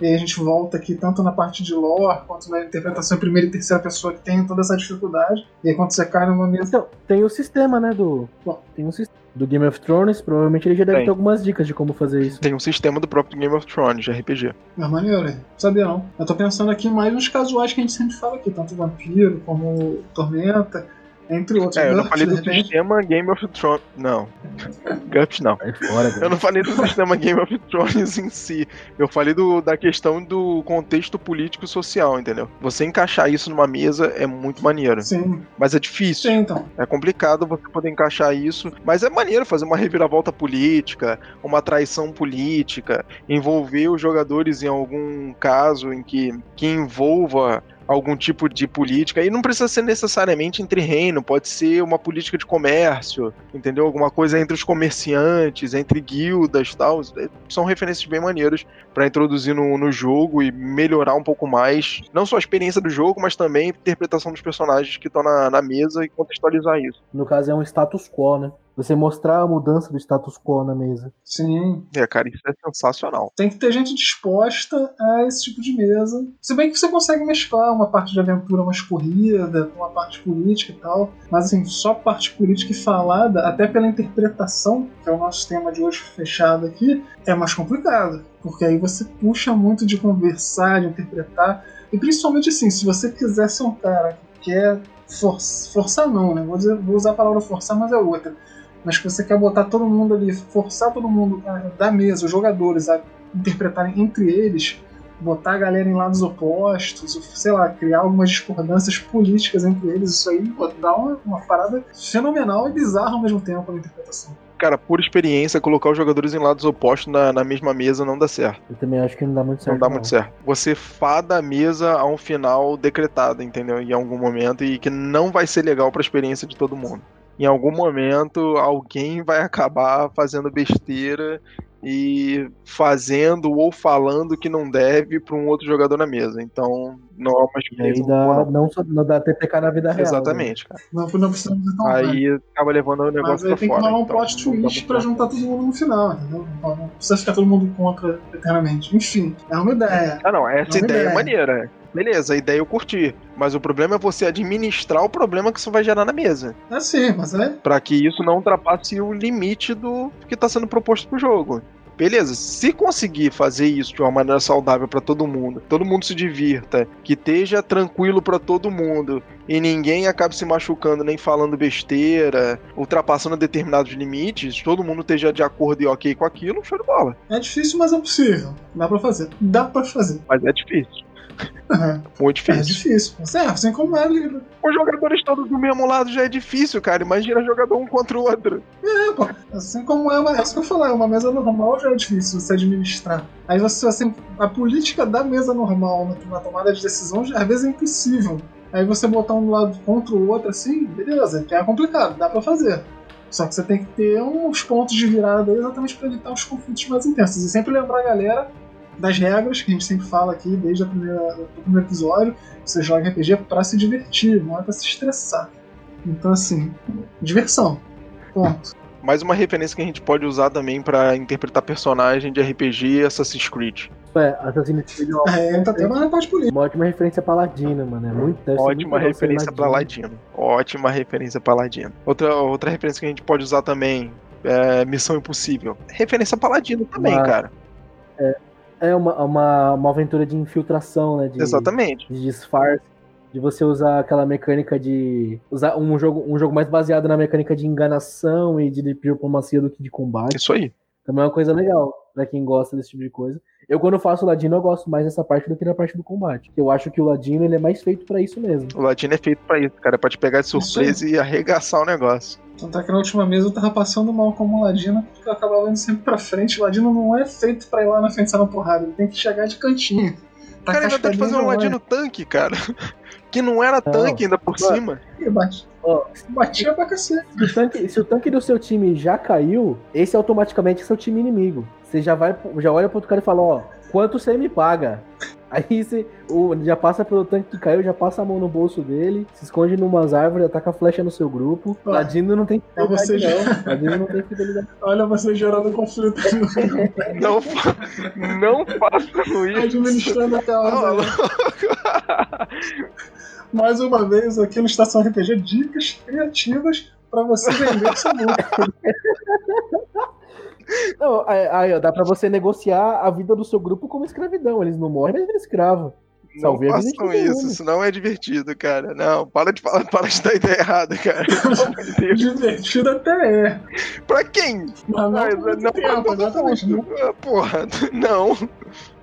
E 0.02 0.08
aí 0.08 0.16
a 0.16 0.18
gente 0.18 0.40
volta 0.40 0.78
aqui 0.78 0.96
tanto 0.96 1.24
na 1.24 1.32
parte 1.32 1.64
de 1.64 1.74
lore 1.74 2.22
quanto 2.28 2.50
na 2.50 2.64
interpretação 2.64 3.18
em 3.18 3.20
primeira 3.20 3.48
e 3.48 3.52
terceira 3.52 3.82
pessoa 3.82 4.14
que 4.14 4.20
tem 4.20 4.46
toda 4.46 4.62
essa 4.62 4.76
dificuldade. 4.76 5.48
E 5.64 5.70
aí 5.70 5.76
quando 5.76 5.92
você 5.92 6.06
cai 6.06 6.28
numa 6.28 6.48
mesa. 6.48 6.68
Então, 6.68 6.88
tem 7.08 7.24
o 7.24 7.30
sistema, 7.30 7.80
né, 7.80 7.92
do... 7.92 8.28
Bom. 8.46 8.62
Tem 8.76 8.88
o 8.88 8.92
sistema 8.92 9.24
do 9.36 9.48
Game 9.48 9.66
of 9.66 9.80
Thrones, 9.82 10.22
provavelmente 10.22 10.68
ele 10.68 10.76
já 10.76 10.84
deve 10.84 10.98
Tem. 10.98 11.06
ter 11.06 11.10
algumas 11.10 11.44
dicas 11.44 11.66
de 11.66 11.74
como 11.74 11.94
fazer 11.94 12.22
isso. 12.22 12.40
Tem 12.40 12.54
um 12.54 12.60
sistema 12.60 13.00
do 13.00 13.08
próprio 13.08 13.40
Game 13.40 13.54
of 13.56 13.66
Thrones 13.66 14.06
de 14.06 14.12
RPG. 14.12 14.54
É 14.78 14.88
maneiro, 14.88 15.28
hein? 15.28 15.38
Sabia 15.58 15.86
não. 15.86 16.06
Eu 16.20 16.26
tô 16.26 16.36
pensando 16.36 16.70
aqui 16.70 16.90
mais 16.90 17.12
nos 17.14 17.28
casuais 17.28 17.74
que 17.74 17.82
a 17.82 17.84
gente 17.84 17.94
sempre 17.94 18.16
fala 18.16 18.36
aqui, 18.36 18.52
tanto 18.52 18.76
Vampiro 18.76 19.42
como 19.46 20.00
Tormenta, 20.14 20.86
entre 21.34 21.60
outros. 21.60 21.78
É, 21.78 21.90
eu 21.90 21.96
não 21.96 22.04
GURPS, 22.04 22.10
falei 22.10 22.26
do 22.28 22.36
repente. 22.36 22.62
sistema 22.64 23.02
Game 23.02 23.30
of 23.30 23.48
Thrones. 23.50 23.82
Não. 23.98 24.28
GURPS 25.12 25.40
não. 25.42 25.58
Fora, 25.58 26.14
Eu 26.22 26.30
não 26.30 26.38
falei 26.38 26.64
do 26.64 26.72
sistema 26.72 27.16
Game 27.16 27.40
of 27.40 27.58
Thrones 27.70 28.18
em 28.18 28.30
si. 28.30 28.68
Eu 28.98 29.08
falei 29.08 29.34
do, 29.34 29.62
da 29.62 29.76
questão 29.78 30.24
do 30.24 30.64
contexto 30.64 31.18
político 31.18 31.66
e 31.66 31.68
social, 31.68 32.20
entendeu? 32.20 32.50
Você 32.62 32.86
encaixar 32.86 33.32
isso 33.32 33.50
numa 33.50 33.68
mesa 33.68 34.08
é 34.16 34.26
muito 34.26 34.64
maneiro. 34.64 35.02
Sim, 35.02 35.42
Mas 35.58 35.74
é 35.76 35.80
difícil. 35.80 36.32
sim, 36.32 36.38
então. 36.38 36.66
É 36.78 36.86
complicado 36.86 37.46
você 37.46 37.64
poder 37.70 37.90
encaixar 37.90 38.36
isso. 38.36 38.72
Mas 38.86 39.04
é 39.04 39.10
maneiro 39.10 39.46
fazer 39.46 39.66
uma 39.66 39.78
reviravolta 39.78 40.32
política, 40.32 41.20
uma 41.44 41.62
traição 41.62 42.12
política, 42.12 43.06
envolver 43.28 43.90
os 43.90 44.02
jogadores 44.02 44.64
em 44.64 44.68
algum 44.68 45.34
caso 45.34 45.94
em 45.94 46.04
que, 46.04 46.34
que 46.56 46.68
envolva 46.68 47.64
algum 47.94 48.16
tipo 48.16 48.50
de 48.50 48.68
política. 48.68 49.24
E 49.24 49.30
não 49.30 49.42
precisa 49.42 49.68
ser 49.68 49.82
necessariamente 49.82 50.62
entre 50.62 50.82
reino, 50.82 51.22
pode 51.24 51.48
ser 51.48 51.82
uma 51.82 51.98
política 52.00 52.38
de 52.38 52.46
comércio, 52.46 53.34
entendeu? 53.54 53.86
Alguma 53.86 54.10
coisa 54.10 54.40
entre 54.40 54.54
os 54.54 54.64
comerciantes, 54.64 55.74
entre 55.74 56.02
guildas 56.02 56.70
e 56.70 56.78
tal. 56.78 57.02
São 57.50 57.64
referências 57.66 58.06
bem 58.06 58.20
maneiras 58.20 58.66
para 58.94 59.08
introduzir 59.08 59.56
no, 59.56 59.78
no 59.78 59.92
jogo 59.92 60.42
e 60.42 60.52
melhorar 60.52 61.16
um 61.16 61.24
pouco 61.24 61.48
mais, 61.48 62.02
não 62.14 62.26
só 62.26 62.36
a 62.36 62.40
experiência 62.40 62.82
do 62.82 62.90
jogo, 62.90 63.22
mas 63.22 63.36
também 63.36 63.66
a 63.66 63.70
interpretação 63.70 64.32
dos 64.32 64.42
personagens 64.42 64.98
que 64.98 65.08
estão 65.08 65.24
na, 65.24 65.50
na 65.50 65.62
mesa 65.62 66.04
e 66.04 66.10
contextualizar 66.10 66.80
isso. 66.80 67.02
No 67.14 67.26
caso 67.26 67.52
é 67.52 67.56
um 67.56 67.62
status 67.62 68.10
quo, 68.10 68.38
né? 68.38 68.52
Você 68.76 68.96
mostrar 68.96 69.42
a 69.42 69.48
mudança 69.48 69.92
do 69.92 69.98
status 69.98 70.38
quo 70.38 70.64
na 70.64 70.74
mesa. 70.74 71.14
Sim. 71.24 71.86
É, 71.96 72.08
cara, 72.08 72.28
isso 72.28 72.42
é 72.48 72.54
sensacional. 72.66 73.32
Tem 73.36 73.50
que 73.50 73.58
ter 73.58 73.72
gente 73.72 73.94
disposta 73.94 74.94
a 75.00 75.26
esse 75.28 75.44
tipo 75.44 75.62
de 75.62 75.74
mesa. 75.76 76.26
Se 76.42 76.56
bem 76.56 76.72
que 76.72 76.78
você 76.78 76.88
consegue 76.90 77.24
mesclar 77.26 77.72
uma 77.74 77.88
parte 77.88 78.14
de 78.14 78.20
aventura 78.20 78.64
mais 78.64 78.82
corrida, 78.82 79.66
com 79.66 79.80
uma 79.80 79.90
parte 79.90 80.20
política 80.22 80.72
e 80.72 80.76
tal. 80.76 81.12
Mas 81.30 81.46
assim, 81.46 81.66
só 81.66 81.94
parte 81.94 82.34
política 82.34 82.72
e 82.72 82.76
falada, 82.76 83.48
até 83.48 83.68
pela 83.68 83.88
interpretação, 83.88 84.88
que 85.04 85.10
é 85.10 85.12
o 85.12 85.18
nosso 85.18 85.48
tema 85.48 85.72
de 85.72 85.82
hoje 85.84 86.00
fechado 86.00 86.66
aqui, 86.66 87.04
é 87.26 87.36
mais 87.36 87.54
complicado. 87.54 88.24
Porque 88.42 88.66
aí 88.66 88.78
você 88.78 89.06
puxa 89.06 89.54
muito 89.54 89.86
de 89.86 89.98
conversar, 89.98 90.82
de 90.82 90.88
interpretar. 90.88 91.64
E 91.92 91.98
principalmente 91.98 92.50
assim, 92.50 92.70
se 92.72 92.86
você 92.86 93.12
quiser 93.12 93.50
ser 93.50 93.64
um 93.64 93.76
cara 93.76 94.18
que 94.42 94.52
quer 94.52 94.82
for 95.20 95.38
forçar 95.72 96.08
não, 96.08 96.34
né? 96.34 96.44
Vou, 96.44 96.58
dizer- 96.58 96.76
vou 96.78 96.96
usar 96.96 97.12
a 97.12 97.14
palavra 97.14 97.40
forçar, 97.40 97.78
mas 97.78 97.92
é 97.92 97.98
outra. 97.98 98.36
Mas 98.84 98.98
que 98.98 99.10
você 99.10 99.24
quer 99.24 99.38
botar 99.38 99.66
todo 99.66 99.86
mundo 99.86 100.14
ali, 100.14 100.34
forçar 100.34 100.92
todo 100.94 101.08
mundo 101.08 101.44
da 101.78 101.92
mesa, 101.92 102.26
os 102.26 102.32
jogadores, 102.32 102.90
a 102.90 103.02
interpretarem 103.34 104.00
entre 104.00 104.30
eles, 104.30 104.82
botar 105.20 105.54
a 105.54 105.58
galera 105.58 105.88
em 105.88 105.94
lados 105.94 106.22
opostos, 106.22 107.14
sei 107.34 107.52
lá, 107.52 107.70
criar 107.70 108.00
algumas 108.00 108.30
discordâncias 108.30 108.98
políticas 108.98 109.64
entre 109.64 109.90
eles, 109.90 110.12
isso 110.12 110.30
aí 110.30 110.48
pô, 110.50 110.68
dá 110.68 110.94
uma, 110.94 111.20
uma 111.26 111.42
parada 111.42 111.84
fenomenal 111.94 112.70
e 112.70 112.74
bizarra 112.74 113.12
ao 113.12 113.22
mesmo 113.22 113.40
tempo 113.40 113.72
na 113.72 113.80
interpretação. 113.80 114.36
Cara, 114.58 114.78
por 114.78 115.00
experiência, 115.00 115.60
colocar 115.60 115.90
os 115.90 115.98
jogadores 115.98 116.34
em 116.34 116.40
lados 116.40 116.64
opostos 116.64 117.12
na, 117.12 117.34
na 117.34 117.44
mesma 117.44 117.74
mesa 117.74 118.06
não 118.06 118.18
dá 118.18 118.28
certo. 118.28 118.62
Eu 118.70 118.76
também 118.78 119.00
acho 119.00 119.18
que 119.18 119.26
não 119.26 119.34
dá 119.34 119.44
muito 119.44 119.64
certo. 119.64 119.74
Não 119.74 119.80
dá 119.80 119.90
muito 119.90 120.08
certo. 120.08 120.32
Você 120.46 120.74
fada 120.74 121.38
a 121.38 121.42
mesa 121.42 121.92
a 121.94 122.06
um 122.06 122.18
final 122.18 122.78
decretado, 122.78 123.44
entendeu? 123.44 123.82
Em 123.82 123.92
algum 123.92 124.18
momento, 124.18 124.64
e 124.64 124.78
que 124.80 124.90
não 124.90 125.32
vai 125.32 125.48
ser 125.48 125.64
legal 125.64 125.92
pra 125.92 126.02
experiência 126.02 126.48
de 126.48 126.56
todo 126.56 126.78
mundo. 126.78 127.02
Em 127.40 127.46
algum 127.46 127.72
momento, 127.72 128.40
alguém 128.58 129.24
vai 129.24 129.42
acabar 129.42 130.10
fazendo 130.16 130.52
besteira 130.52 131.42
e 131.86 132.50
fazendo 132.64 133.52
ou 133.52 133.70
falando 133.70 134.38
que 134.38 134.48
não 134.48 134.70
deve 134.70 135.20
para 135.20 135.36
um 135.36 135.48
outro 135.48 135.68
jogador 135.68 135.98
na 135.98 136.08
mesa. 136.08 136.42
Então, 136.42 136.98
não 137.18 137.32
é 137.34 137.36
uma 137.44 137.50
E 137.78 137.82
aí 137.82 138.08
dá, 138.08 138.46
não, 138.46 138.70
não 138.88 139.06
dá 139.06 139.20
TPK 139.20 139.60
na 139.60 139.70
vida 139.70 139.90
real. 139.90 139.98
né? 139.98 140.02
Exatamente, 140.04 140.66
cara. 140.66 140.82
Não, 140.94 141.08
não 141.08 141.30
precisamos. 141.30 141.62
Aí 141.88 142.40
acaba 142.56 142.72
levando 142.72 143.02
o 143.02 143.06
Mas 143.06 143.14
negócio 143.16 143.48
aí 143.48 143.52
pra 143.52 143.58
tem 143.60 143.70
que 143.70 143.76
rolar 143.76 143.98
um 143.98 144.02
então, 144.04 144.16
plot 144.16 144.44
twist 144.44 144.88
certo. 144.88 145.02
juntar 145.02 145.28
todo 145.28 145.40
mundo 145.42 145.64
no 145.68 145.74
final, 145.74 146.14
entendeu? 146.14 146.48
Não 146.62 146.88
precisa 146.96 147.18
ficar 147.18 147.34
todo 147.34 147.46
mundo 147.48 147.70
contra 147.76 148.18
eternamente. 148.34 148.96
Enfim, 148.96 149.36
é 149.50 149.58
uma 149.58 149.74
ideia. 149.74 150.20
Ah, 150.24 150.32
não, 150.32 150.48
essa 150.48 150.70
Não, 150.78 150.86
ideia 150.86 150.98
é 150.98 151.02
ideia. 151.02 151.14
maneira. 151.14 151.72
Beleza, 151.94 152.34
a 152.34 152.38
ideia 152.38 152.58
eu 152.58 152.66
curti. 152.66 153.16
Mas 153.38 153.56
o 153.56 153.60
problema 153.60 153.96
é 153.96 154.00
você 154.00 154.26
administrar 154.26 155.04
o 155.04 155.10
problema 155.10 155.52
que 155.52 155.60
isso 155.60 155.72
vai 155.72 155.84
gerar 155.84 156.06
na 156.06 156.14
mesa. 156.14 156.56
É 156.70 156.80
sim, 156.80 157.14
mas 157.16 157.34
é. 157.34 157.50
Pra 157.50 157.80
que 157.80 157.96
isso 157.96 158.24
não 158.24 158.38
ultrapasse 158.38 159.00
o 159.00 159.14
limite 159.14 159.74
do 159.74 160.12
que 160.28 160.36
tá 160.36 160.50
sendo 160.50 160.68
proposto 160.68 161.08
pro 161.08 161.20
jogo. 161.20 161.62
Beleza, 161.96 162.34
se 162.34 162.74
conseguir 162.74 163.32
fazer 163.32 163.68
isso 163.68 163.94
de 163.94 164.02
uma 164.02 164.10
maneira 164.10 164.40
saudável 164.40 164.88
pra 164.88 165.00
todo 165.00 165.28
mundo, 165.28 165.62
todo 165.70 165.86
mundo 165.86 166.04
se 166.04 166.16
divirta, 166.16 166.88
que 167.04 167.14
esteja 167.14 167.62
tranquilo 167.62 168.20
pra 168.20 168.40
todo 168.40 168.72
mundo 168.72 169.22
e 169.48 169.62
ninguém 169.62 170.08
acabe 170.08 170.36
se 170.36 170.44
machucando 170.44 171.04
nem 171.04 171.18
falando 171.18 171.56
besteira, 171.56 172.60
ultrapassando 172.76 173.38
determinados 173.38 173.92
limites, 173.92 174.64
todo 174.64 174.84
mundo 174.84 175.02
esteja 175.02 175.32
de 175.32 175.44
acordo 175.44 175.84
e 175.84 175.88
ok 175.88 176.16
com 176.16 176.26
aquilo, 176.26 176.64
show 176.64 176.80
de 176.80 176.84
bola. 176.84 177.16
É 177.30 177.40
difícil, 177.40 177.78
mas 177.78 177.94
é 177.94 178.00
possível. 178.00 178.56
Dá 178.74 178.88
pra 178.88 178.98
fazer. 178.98 179.30
Dá 179.40 179.64
pra 179.66 179.84
fazer. 179.84 180.20
Mas 180.28 180.44
é 180.44 180.52
difícil, 180.52 181.06
É, 181.72 182.00
muito 182.20 182.40
é 182.40 182.56
difícil. 182.56 182.64
difícil. 182.64 183.16
Mas 183.20 183.36
é, 183.36 183.46
assim 183.46 183.72
como 183.72 183.98
é. 183.98 184.08
Os 184.08 184.74
jogadores 184.74 185.24
todos 185.24 185.50
do 185.50 185.58
mesmo 185.58 185.86
lado 185.86 186.12
já 186.12 186.24
é 186.24 186.30
difícil, 186.30 186.82
cara. 186.82 187.04
Imagina 187.04 187.44
jogador 187.44 187.78
um 187.78 187.88
contra 187.88 188.18
o 188.18 188.22
outro. 188.22 188.62
É, 188.84 189.12
pô. 189.14 189.28
Assim 189.52 189.84
como 189.84 190.12
é 190.12 190.20
uma. 190.20 190.38
É 190.38 190.42
isso 190.42 190.54
que 190.54 190.60
eu 190.60 190.64
falei, 190.64 190.92
uma 190.92 191.08
mesa 191.08 191.32
normal 191.32 191.80
já 191.80 191.92
é 191.92 191.96
difícil 191.96 192.40
você 192.40 192.54
administrar. 192.54 193.26
Aí 193.48 193.60
você, 193.60 193.88
assim, 193.88 194.14
a 194.38 194.48
política 194.48 195.06
da 195.06 195.24
mesa 195.24 195.54
normal 195.54 196.16
na, 196.30 196.40
tomada 196.40 196.74
de 196.74 196.82
decisão 196.82 197.26
já, 197.26 197.40
às 197.40 197.48
vezes 197.48 197.66
é 197.66 197.70
impossível. 197.70 198.40
Aí 198.72 198.86
você 198.86 199.08
botar 199.08 199.34
um 199.34 199.50
lado 199.50 199.78
contra 199.86 200.16
o 200.16 200.30
outro 200.30 200.50
assim, 200.50 200.86
beleza, 200.86 201.44
que 201.44 201.54
é 201.54 201.64
complicado, 201.64 202.18
dá 202.18 202.28
pra 202.28 202.42
fazer. 202.42 202.84
Só 203.30 203.48
que 203.48 203.56
você 203.56 203.64
tem 203.64 203.80
que 203.80 203.86
ter 203.94 204.22
uns 204.22 204.64
pontos 204.64 204.96
de 204.96 205.08
virada 205.08 205.52
aí 205.52 205.58
exatamente 205.58 205.96
pra 205.96 206.08
evitar 206.08 206.32
os 206.32 206.44
conflitos 206.44 206.88
mais 206.88 207.06
intensos. 207.06 207.44
E 207.44 207.50
sempre 207.50 207.74
lembrar 207.74 208.00
a 208.00 208.04
galera 208.04 208.52
das 208.98 209.18
regras 209.18 209.62
que 209.62 209.72
a 209.72 209.74
gente 209.74 209.84
sempre 209.86 210.06
fala 210.08 210.34
aqui 210.34 210.56
desde 210.56 210.84
a 210.84 210.86
primeira, 210.86 211.20
do 211.36 211.62
primeiro 211.64 211.88
episódio. 211.88 212.36
Você 212.66 212.82
joga 212.82 213.10
RPG 213.10 213.38
pra 213.50 213.64
se 213.64 213.78
divertir, 213.78 214.42
não 214.44 214.60
é 214.60 214.62
pra 214.62 214.72
se 214.72 214.86
estressar. 214.86 215.50
Então, 216.06 216.32
assim, 216.32 216.74
diversão. 217.22 217.80
Ponto. 218.34 218.72
Mais 219.02 219.22
uma 219.22 219.34
referência 219.36 219.76
que 219.76 219.82
a 219.82 219.86
gente 219.86 220.02
pode 220.02 220.26
usar 220.26 220.50
também 220.50 220.82
pra 220.82 221.14
interpretar 221.16 221.62
personagem 221.62 222.32
de 222.32 222.42
RPG 222.42 222.88
e 222.88 223.04
Assassin's 223.06 223.50
Creed. 223.50 223.88
É, 224.16 224.30
Assassin's 224.42 224.96
Creed 224.96 225.10
é 225.36 225.56
É, 225.58 225.62
tá 225.62 225.72
até 225.72 225.86
na 225.88 226.08
parte 226.10 226.28
política. 226.30 226.54
uma 226.58 226.62
ótima 226.62 226.86
referência 226.86 227.22
pra 227.22 227.34
Ladino, 227.34 227.86
mano. 227.86 228.08
É 228.08 228.12
muito, 228.14 228.38
deve 228.46 228.58
ser 228.58 228.64
muito 228.64 228.70
Ótima 228.78 229.00
referência 229.00 229.52
pra 229.52 229.68
Ladino. 229.68 230.12
Ótima 230.34 230.90
referência 230.90 231.42
pra 231.42 231.54
Ladino. 231.54 231.92
Outra, 232.06 232.34
outra 232.36 232.70
referência 232.72 233.00
que 233.02 233.06
a 233.06 233.10
gente 233.10 233.22
pode 233.24 233.44
usar 233.44 233.62
também 233.62 234.10
é 234.44 234.86
Missão 234.86 235.18
Impossível. 235.18 235.78
Referência 235.90 236.38
pra 236.38 236.48
Ladino 236.50 236.86
também, 236.86 237.14
Uma- 237.14 237.24
cara. 237.26 237.52
É 238.18 238.38
uma, 238.96 239.24
uma, 239.24 239.74
uma 239.74 239.90
aventura 239.90 240.26
de 240.26 240.36
infiltração, 240.36 241.18
né? 241.18 241.28
De, 241.28 241.42
Exatamente. 241.42 242.12
de 242.12 242.22
disfarce, 242.22 242.84
de 243.32 243.40
você 243.40 243.64
usar 243.64 244.00
aquela 244.00 244.26
mecânica 244.26 244.80
de. 244.80 245.40
usar 245.52 245.78
um 245.78 245.98
jogo, 246.00 246.24
um 246.28 246.38
jogo 246.38 246.54
mais 246.54 246.68
baseado 246.68 247.08
na 247.08 247.16
mecânica 247.16 247.56
de 247.56 247.68
enganação 247.68 248.60
e 248.60 248.70
de 248.70 248.82
diplomacia 248.82 249.62
do 249.62 249.70
que 249.70 249.82
de 249.82 249.90
combate. 249.90 250.38
Isso 250.38 250.54
aí. 250.54 250.72
Também 251.06 251.22
é 251.22 251.26
uma 251.26 251.34
coisa 251.34 251.54
legal 251.54 251.94
pra 252.14 252.26
quem 252.26 252.44
gosta 252.46 252.76
desse 252.76 252.90
tipo 252.90 253.04
de 253.04 253.10
coisa. 253.10 253.42
Eu, 253.68 253.80
quando 253.80 254.00
faço 254.00 254.26
Ladino, 254.26 254.56
eu 254.58 254.62
gosto 254.62 254.90
mais 254.90 255.06
dessa 255.06 255.24
parte 255.24 255.50
do 255.50 255.56
que 255.56 255.66
da 255.66 255.74
parte 255.74 255.96
do 255.96 256.04
combate. 256.04 256.52
Eu 256.56 256.70
acho 256.70 256.92
que 256.92 257.02
o 257.02 257.06
Ladino 257.06 257.46
ele 257.46 257.56
é 257.56 257.60
mais 257.60 257.82
feito 257.82 258.06
pra 258.06 258.22
isso 258.22 258.40
mesmo. 258.40 258.68
O 258.76 258.82
Ladino 258.82 259.14
é 259.14 259.18
feito 259.18 259.40
pra 259.48 259.60
isso, 259.60 259.76
cara. 259.76 259.96
É 259.96 259.98
pra 259.98 260.10
te 260.10 260.18
pegar 260.18 260.42
de 260.42 260.48
surpresa 260.48 261.08
e 261.08 261.18
arregaçar 261.18 261.82
o 261.82 261.86
negócio. 261.86 262.40
Tanto 262.58 262.80
é 262.80 262.84
que 262.84 262.92
na 262.92 262.98
última 262.98 263.26
mesa 263.26 263.48
eu 263.48 263.52
tava 263.52 263.72
passando 263.72 264.14
mal 264.14 264.34
como 264.34 264.60
o 264.60 264.64
Ladino, 264.64 265.04
porque 265.14 265.28
eu 265.28 265.34
acabava 265.34 265.68
indo 265.70 265.78
sempre 265.78 266.04
pra 266.04 266.18
frente. 266.18 266.60
O 266.60 266.64
Ladino 266.64 266.94
não 266.94 267.18
é 267.18 267.26
feito 267.26 267.68
pra 267.68 267.84
ir 267.84 267.88
lá 267.88 268.00
na 268.00 268.10
frente 268.10 268.30
sair 268.30 268.40
na 268.40 268.48
porrada, 268.48 268.84
ele 268.84 268.94
tem 268.94 269.08
que 269.08 269.18
chegar 269.18 269.46
de 269.48 269.58
cantinho. 269.58 270.16
Tá 270.64 270.72
cara, 270.72 270.86
ainda 270.86 271.00
tem 271.00 271.12
que 271.12 271.18
fazer 271.18 271.36
um 271.36 271.46
Ladino 271.46 271.80
tanque, 271.80 272.26
cara. 272.26 272.56
Que 273.30 273.42
não 273.42 273.64
era 273.64 273.82
tanque 273.82 274.26
ainda 274.26 274.38
por 274.38 274.54
Mano. 274.62 274.76
cima. 274.76 275.02
E 275.20 275.28
bate. 275.28 275.68
Ó, 275.82 276.06
Batia 276.30 276.72
pra 276.72 276.86
cacete. 276.86 277.26
Se 277.36 277.44
o, 277.44 277.54
tanque, 277.56 277.90
se 277.90 278.00
o 278.00 278.06
tanque 278.06 278.30
do 278.30 278.40
seu 278.40 278.60
time 278.60 278.96
já 278.96 279.18
caiu, 279.18 279.76
esse 279.92 280.16
automaticamente 280.16 280.84
é 280.84 280.86
seu 280.86 280.96
time 280.96 281.20
inimigo. 281.20 281.68
Você 281.84 282.00
já 282.00 282.14
vai, 282.14 282.36
já 282.60 282.72
olha 282.72 282.88
pro 282.88 282.98
outro 282.98 283.10
cara 283.10 283.22
e 283.22 283.24
fala, 283.24 283.42
ó, 283.42 283.62
quanto 283.92 284.20
você 284.20 284.38
me 284.38 284.48
paga? 284.48 285.02
Aí 285.54 285.84
você 285.84 286.04
o, 286.30 286.56
já 286.64 286.76
passa 286.76 287.06
pelo 287.06 287.24
tanque 287.24 287.52
que 287.52 287.60
caiu, 287.60 287.84
já 287.84 287.94
passa 287.94 288.24
a 288.24 288.26
mão 288.26 288.40
no 288.40 288.48
bolso 288.48 288.82
dele, 288.82 289.28
se 289.36 289.44
esconde 289.44 289.78
numas 289.78 290.12
árvores, 290.14 290.48
ataca 290.48 290.72
a 290.72 290.74
flecha 290.74 291.04
no 291.04 291.12
seu 291.12 291.30
grupo. 291.30 291.78
Ladino 291.86 292.36
não 292.36 292.44
tem 292.46 292.60
é 292.76 292.88
você 292.88 293.14
fidelidade, 293.20 293.46
não. 293.64 293.72
Ladino 293.72 293.98
não 293.98 294.06
tem 294.08 294.24
fidelidade. 294.24 294.68
Olha 294.82 295.06
você 295.06 295.36
gerando 295.36 295.72
conflito 295.72 296.20
Não, 297.22 297.40
fa- 297.40 297.76
não 298.40 298.66
façam 298.66 299.48
isso. 299.48 299.60
administrando 299.62 300.36
a 300.38 300.40
Tá 300.42 300.46
causa. 300.54 301.08
Mais 303.54 303.80
uma 303.80 304.08
vez 304.10 304.40
aqui 304.40 304.60
no 304.60 304.66
Estação 304.66 305.02
RPG, 305.04 305.36
dicas 305.38 306.02
criativas 306.06 306.92
pra 307.12 307.22
você 307.24 307.52
vender 307.52 307.96
seu 307.96 308.12
grupo. 308.12 308.34
Não, 311.00 311.28
aí, 311.28 311.48
aí, 311.48 311.74
ó, 311.74 311.80
dá 311.80 311.92
pra 311.92 312.04
você 312.04 312.30
negociar 312.30 313.02
a 313.02 313.10
vida 313.10 313.36
do 313.36 313.44
seu 313.44 313.60
grupo 313.60 313.88
como 313.88 314.06
escravidão. 314.06 314.62
Eles 314.62 314.78
não 314.78 314.90
morrem, 314.90 315.16
mas 315.20 315.30
eles 315.30 315.44
escravo. 315.44 315.94
Não 316.36 316.58
façam 316.58 317.14
isso, 317.14 317.36
mundo. 317.36 317.52
isso 317.52 317.64
não 317.64 317.84
é 317.84 317.92
divertido, 317.92 318.56
cara. 318.56 318.94
Não, 318.96 319.28
para 319.28 319.54
de 319.54 319.62
falar, 319.62 319.86
para 319.92 320.08
de 320.08 320.22
dar 320.22 320.34
ideia 320.34 320.60
errada, 320.60 320.98
cara. 320.98 321.26
Divertido 322.16 322.90
até 322.90 323.46
é. 323.46 323.60
pra 324.08 324.24
quem? 324.24 324.66
Mas 324.88 325.12
não, 325.12 325.30
por 325.30 325.38
muito 325.38 325.62
não, 325.62 325.72
tempo, 325.72 326.04
não, 326.04 326.14
exatamente. 326.14 326.68
não. 326.68 326.86
Ah, 327.02 327.14
Porra, 327.14 327.68
não. 327.92 328.36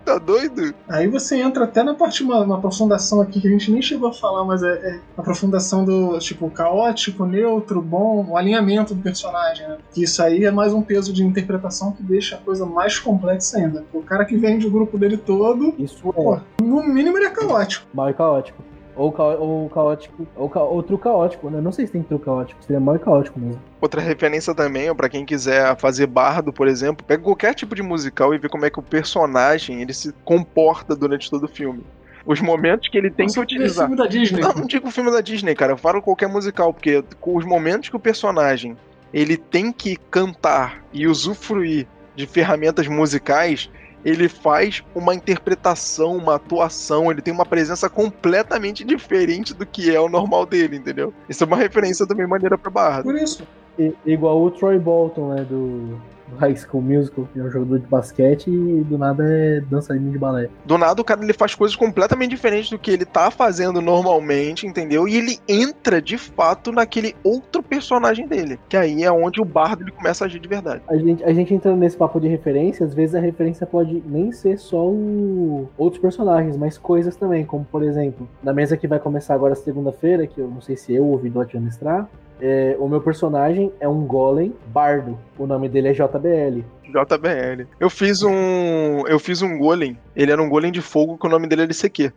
Tá 0.05 0.19
doido? 0.19 0.75
Aí 0.89 1.07
você 1.07 1.37
entra 1.37 1.65
até 1.65 1.83
na 1.83 1.95
parte, 1.95 2.23
uma, 2.23 2.41
uma 2.41 2.57
aprofundação 2.57 3.21
aqui 3.21 3.41
que 3.41 3.47
a 3.49 3.51
gente 3.51 3.71
nem 3.71 3.83
chegou 3.83 4.09
a 4.09 4.13
falar, 4.13 4.45
mas 4.45 4.63
é, 4.63 4.69
é 4.73 5.01
a 5.17 5.21
aprofundação 5.21 5.85
do 5.85 6.19
tipo 6.19 6.51
caótico, 6.51 7.25
neutro, 7.27 7.81
bom, 7.83 8.27
o 8.29 8.37
alinhamento 8.37 8.95
do 8.95 9.03
personagem, 9.03 9.69
né? 9.69 9.79
Que 9.93 10.03
isso 10.03 10.23
aí 10.23 10.45
é 10.45 10.51
mais 10.51 10.73
um 10.73 10.83
peso 10.83 11.13
de 11.13 11.23
interpretação 11.25 11.93
que 11.93 12.03
deixa 12.03 12.37
a 12.37 12.39
coisa 12.39 12.65
mais 12.67 12.99
complexa 12.99 13.59
ainda. 13.59 13.85
O 13.93 14.03
cara 14.03 14.25
que 14.25 14.37
vende 14.37 14.67
o 14.67 14.71
grupo 14.71 14.99
dele 14.99 15.17
todo, 15.17 15.75
Isso 15.79 16.09
é 16.09 16.13
Pô. 16.13 16.41
no 16.63 16.83
mínimo 16.83 17.19
ele 17.19 17.27
é 17.27 17.31
caótico. 17.31 17.87
mal 17.95 18.11
e 18.11 18.15
caótico. 18.15 18.70
Ou, 18.97 19.13
ca- 19.13 19.23
ou 19.37 19.69
caótico. 19.71 20.27
Ou, 20.37 20.49
ca- 20.49 20.63
ou 20.63 20.83
true 20.83 20.99
caótico, 20.99 21.49
né? 21.49 21.61
Não 21.61 21.73
sei 21.73 21.87
se 21.87 21.93
tem 21.93 22.03
true 22.03 22.19
caótico, 22.19 22.63
seria 22.65 22.81
mal 22.81 22.97
e 22.97 22.99
caótico 22.99 23.39
mesmo. 23.39 23.61
Outra 23.81 24.01
referência 24.01 24.55
também, 24.55 24.91
ó, 24.91 24.95
pra 24.95 25.09
quem 25.09 25.25
quiser 25.25 25.77
fazer 25.79 26.07
bardo, 26.07 26.53
por 26.53 26.69
exemplo, 26.69 27.05
pega 27.07 27.23
qualquer 27.23 27.55
tipo 27.55 27.75
de 27.75 27.83
musical 27.83 28.35
e 28.35 28.39
vê 28.39 28.49
como 28.49 28.67
é 28.67 28.71
que 28.71 28.79
o 28.79 28.83
personagem 28.83 29.81
ele 29.81 29.95
se 29.95 30.13
comporta 30.25 30.95
durante 30.97 31.31
todo 31.31 31.45
o 31.45 31.49
filme. 31.49 31.83
Os 32.27 32.41
momentos 32.41 32.89
que 32.89 32.99
ele 32.99 33.11
tem 33.11 33.25
Nossa, 33.27 33.37
que 33.37 33.41
utilizar. 33.55 33.87
filme 33.87 33.97
da 34.03 34.07
Disney. 34.07 34.41
Não, 34.43 34.53
não 34.53 34.67
digo 34.67 34.91
filme 34.91 35.11
da 35.11 35.21
Disney, 35.23 35.55
cara. 35.55 35.73
Eu 35.73 35.79
falo 35.79 36.03
qualquer 36.03 36.29
musical, 36.29 36.75
porque 36.75 37.03
com 37.19 37.37
os 37.37 37.45
momentos 37.47 37.89
que 37.89 37.97
o 37.97 38.01
personagem 38.01 38.77
ele 39.13 39.37
tem 39.39 39.73
que 39.73 39.97
cantar 40.11 40.85
e 40.93 41.07
usufruir 41.07 41.87
de 42.15 42.27
ferramentas 42.27 42.87
musicais, 42.87 43.71
ele 44.05 44.29
faz 44.29 44.83
uma 44.95 45.15
interpretação, 45.15 46.17
uma 46.17 46.37
atuação, 46.37 47.11
ele 47.11 47.21
tem 47.23 47.33
uma 47.33 47.45
presença 47.47 47.89
completamente 47.89 48.85
diferente 48.85 49.53
do 49.55 49.67
que 49.67 49.95
é 49.95 50.01
o 50.01 50.09
normal 50.09 50.47
dele, 50.47 50.77
entendeu? 50.77 51.13
Isso 51.29 51.45
é 51.45 51.47
uma 51.47 51.57
referência 51.57 52.07
também 52.07 52.27
maneira 52.27 52.57
pra 52.57 52.71
barra. 52.71 53.03
Por 53.03 53.17
isso. 53.17 53.43
I- 53.79 53.95
igual 54.05 54.43
o 54.43 54.51
Troy 54.51 54.79
Bolton, 54.79 55.35
né? 55.35 55.45
Do 55.45 56.01
High 56.39 56.57
School 56.57 56.83
Musical, 56.83 57.29
que 57.33 57.41
é 57.41 57.43
um 57.43 57.51
jogador 57.51 57.79
de 57.79 57.87
basquete 57.87 58.49
e 58.49 58.85
do 58.85 58.99
nada 58.99 59.25
é 59.27 59.61
dançarino 59.61 60.11
de 60.11 60.19
balé. 60.19 60.49
Do 60.65 60.79
nada 60.79 61.01
o 61.01 61.05
cara 61.05 61.23
ele 61.23 61.33
faz 61.33 61.55
coisas 61.55 61.77
completamente 61.77 62.31
diferentes 62.31 62.71
do 62.71 62.79
que 62.79 62.91
ele 62.91 63.05
tá 63.05 63.31
fazendo 63.31 63.81
normalmente, 63.81 64.67
entendeu? 64.67 65.07
E 65.07 65.17
ele 65.17 65.39
entra 65.49 66.01
de 66.01 66.17
fato 66.19 66.73
naquele 66.73 67.15
outro 67.23 67.63
personagem 67.63 68.27
dele, 68.27 68.59
que 68.69 68.77
aí 68.77 69.03
é 69.03 69.13
onde 69.13 69.41
o 69.41 69.45
bardo 69.45 69.83
ele 69.83 69.91
começa 69.91 70.25
a 70.25 70.27
agir 70.27 70.41
de 70.41 70.49
verdade. 70.49 70.83
A 70.89 70.97
gente, 70.97 71.25
a 71.25 71.33
gente 71.33 71.55
entrando 71.55 71.79
nesse 71.79 71.97
papo 71.97 72.21
de 72.21 72.29
referência, 72.29 72.85
às 72.85 72.95
vezes 72.95 73.15
a 73.15 73.21
referência 73.21 73.67
pode 73.67 74.03
nem 74.07 74.33
ser 74.33 74.59
só 74.59 74.87
o... 74.87 75.69
outros 75.77 76.01
personagens, 76.01 76.57
mas 76.57 76.79
coisas 76.79 77.17
também, 77.17 77.45
como 77.45 77.65
por 77.65 77.83
exemplo, 77.83 78.29
na 78.43 78.53
mesa 78.53 78.77
que 78.77 78.87
vai 78.87 78.99
começar 78.99 79.35
agora 79.35 79.55
segunda-feira, 79.55 80.27
que 80.27 80.41
eu 80.41 80.49
não 80.49 80.61
sei 80.61 80.77
se 80.77 80.95
eu 80.95 81.05
ou 81.05 81.15
o 81.15 81.19
Vidote 81.19 81.55
vai 81.55 81.63
mestrar, 81.63 82.09
é, 82.41 82.77
o 82.79 82.89
meu 82.89 83.01
personagem 83.01 83.73
é 83.81 83.89
um 83.89 84.05
golem 84.05 84.55
bardo. 84.67 85.19
O 85.39 85.47
nome 85.47 85.69
dele 85.69 85.89
é 85.89 85.93
JBL. 85.93 86.65
JBL. 86.85 87.67
Eu 87.79 87.89
fiz 87.89 88.23
um. 88.23 89.07
Eu 89.07 89.19
fiz 89.19 89.43
um 89.43 89.59
golem. 89.59 89.97
Ele 90.17 90.33
era 90.33 90.43
um 90.43 90.49
golem 90.49 90.73
de 90.73 90.81
fogo 90.83 91.17
que 91.19 91.27
o 91.27 91.31
nome 91.31 91.47
dele 91.47 91.63
era 91.63 91.71
ICQ. 91.73 92.13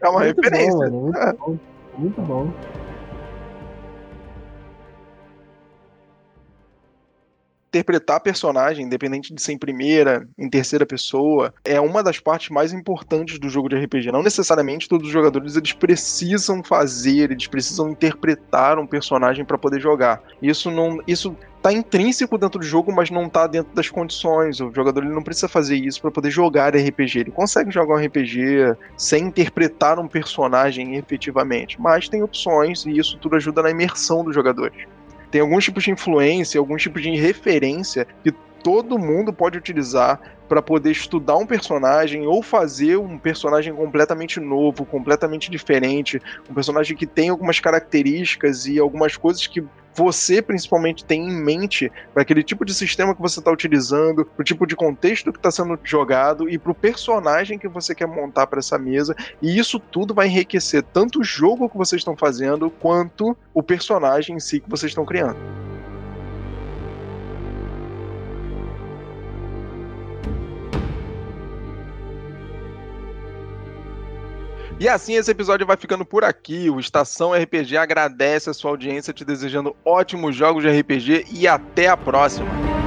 É 0.00 0.08
uma 0.08 0.20
muito 0.20 0.40
referência. 0.40 0.72
Bom, 0.72 0.78
mano, 0.78 1.00
muito 1.00 1.18
É. 1.18 1.32
bom. 1.34 1.56
Muito 1.98 2.22
bom. 2.22 2.48
Interpretar 7.68 8.20
personagem, 8.20 8.86
independente 8.86 9.32
de 9.32 9.40
ser 9.40 9.52
em 9.52 9.58
primeira, 9.58 10.26
em 10.38 10.48
terceira 10.48 10.86
pessoa, 10.86 11.52
é 11.64 11.80
uma 11.80 12.02
das 12.02 12.18
partes 12.18 12.48
mais 12.48 12.72
importantes 12.72 13.38
do 13.38 13.48
jogo 13.48 13.68
de 13.68 13.76
RPG. 13.76 14.10
Não 14.10 14.22
necessariamente 14.22 14.88
todos 14.88 15.06
os 15.06 15.12
jogadores 15.12 15.56
eles 15.56 15.72
precisam 15.72 16.62
fazer, 16.64 17.30
eles 17.30 17.46
precisam 17.46 17.90
interpretar 17.90 18.78
um 18.78 18.86
personagem 18.86 19.44
para 19.44 19.58
poder 19.58 19.80
jogar. 19.80 20.22
Isso 20.40 20.70
não, 20.70 21.00
isso 21.06 21.36
tá 21.62 21.72
intrínseco 21.72 22.38
dentro 22.38 22.60
do 22.60 22.64
jogo, 22.64 22.92
mas 22.92 23.10
não 23.10 23.28
tá 23.28 23.46
dentro 23.46 23.74
das 23.74 23.90
condições. 23.90 24.60
O 24.60 24.72
jogador 24.72 25.04
ele 25.04 25.14
não 25.14 25.22
precisa 25.22 25.48
fazer 25.48 25.76
isso 25.76 26.00
para 26.00 26.10
poder 26.10 26.30
jogar 26.30 26.74
RPG. 26.74 27.20
Ele 27.20 27.30
consegue 27.30 27.70
jogar 27.70 27.96
um 27.96 28.04
RPG 28.04 28.76
sem 28.96 29.24
interpretar 29.24 29.98
um 29.98 30.08
personagem 30.08 30.96
efetivamente, 30.96 31.80
mas 31.80 32.08
tem 32.08 32.22
opções 32.22 32.86
e 32.86 32.98
isso 32.98 33.18
tudo 33.18 33.36
ajuda 33.36 33.62
na 33.62 33.70
imersão 33.70 34.24
dos 34.24 34.34
jogadores. 34.34 34.86
Tem 35.30 35.40
alguns 35.40 35.64
tipos 35.64 35.84
de 35.84 35.90
influência, 35.90 36.58
alguns 36.58 36.82
tipos 36.82 37.02
de 37.02 37.10
referência 37.16 38.06
que 38.22 38.32
todo 38.62 38.98
mundo 38.98 39.32
pode 39.32 39.58
utilizar 39.58 40.20
para 40.48 40.62
poder 40.62 40.90
estudar 40.90 41.36
um 41.36 41.46
personagem 41.46 42.26
ou 42.26 42.42
fazer 42.42 42.96
um 42.96 43.18
personagem 43.18 43.72
completamente 43.74 44.40
novo, 44.40 44.84
completamente 44.84 45.50
diferente, 45.50 46.20
um 46.50 46.54
personagem 46.54 46.96
que 46.96 47.06
tem 47.06 47.28
algumas 47.28 47.60
características 47.60 48.66
e 48.66 48.78
algumas 48.78 49.16
coisas 49.16 49.46
que 49.46 49.62
você 49.98 50.40
principalmente 50.40 51.04
tem 51.04 51.28
em 51.28 51.42
mente 51.42 51.90
para 52.14 52.22
aquele 52.22 52.44
tipo 52.44 52.64
de 52.64 52.72
sistema 52.72 53.12
que 53.12 53.20
você 53.20 53.40
está 53.40 53.50
utilizando, 53.50 54.24
para 54.24 54.42
o 54.42 54.44
tipo 54.44 54.64
de 54.64 54.76
contexto 54.76 55.32
que 55.32 55.40
está 55.40 55.50
sendo 55.50 55.76
jogado 55.82 56.48
e 56.48 56.56
para 56.56 56.70
o 56.70 56.74
personagem 56.74 57.58
que 57.58 57.66
você 57.66 57.96
quer 57.96 58.06
montar 58.06 58.46
para 58.46 58.60
essa 58.60 58.78
mesa. 58.78 59.16
E 59.42 59.58
isso 59.58 59.80
tudo 59.80 60.14
vai 60.14 60.28
enriquecer 60.28 60.84
tanto 60.84 61.18
o 61.20 61.24
jogo 61.24 61.68
que 61.68 61.76
vocês 61.76 61.98
estão 62.00 62.16
fazendo 62.16 62.70
quanto 62.70 63.36
o 63.52 63.60
personagem 63.60 64.36
em 64.36 64.40
si 64.40 64.60
que 64.60 64.70
vocês 64.70 64.92
estão 64.92 65.04
criando. 65.04 65.67
E 74.80 74.88
assim 74.88 75.14
esse 75.14 75.30
episódio 75.30 75.66
vai 75.66 75.76
ficando 75.76 76.04
por 76.04 76.22
aqui. 76.22 76.70
O 76.70 76.78
Estação 76.78 77.32
RPG 77.32 77.76
agradece 77.76 78.48
a 78.48 78.54
sua 78.54 78.70
audiência, 78.70 79.12
te 79.12 79.24
desejando 79.24 79.74
ótimos 79.84 80.36
jogos 80.36 80.62
de 80.62 80.70
RPG 80.70 81.26
e 81.32 81.48
até 81.48 81.88
a 81.88 81.96
próxima. 81.96 82.77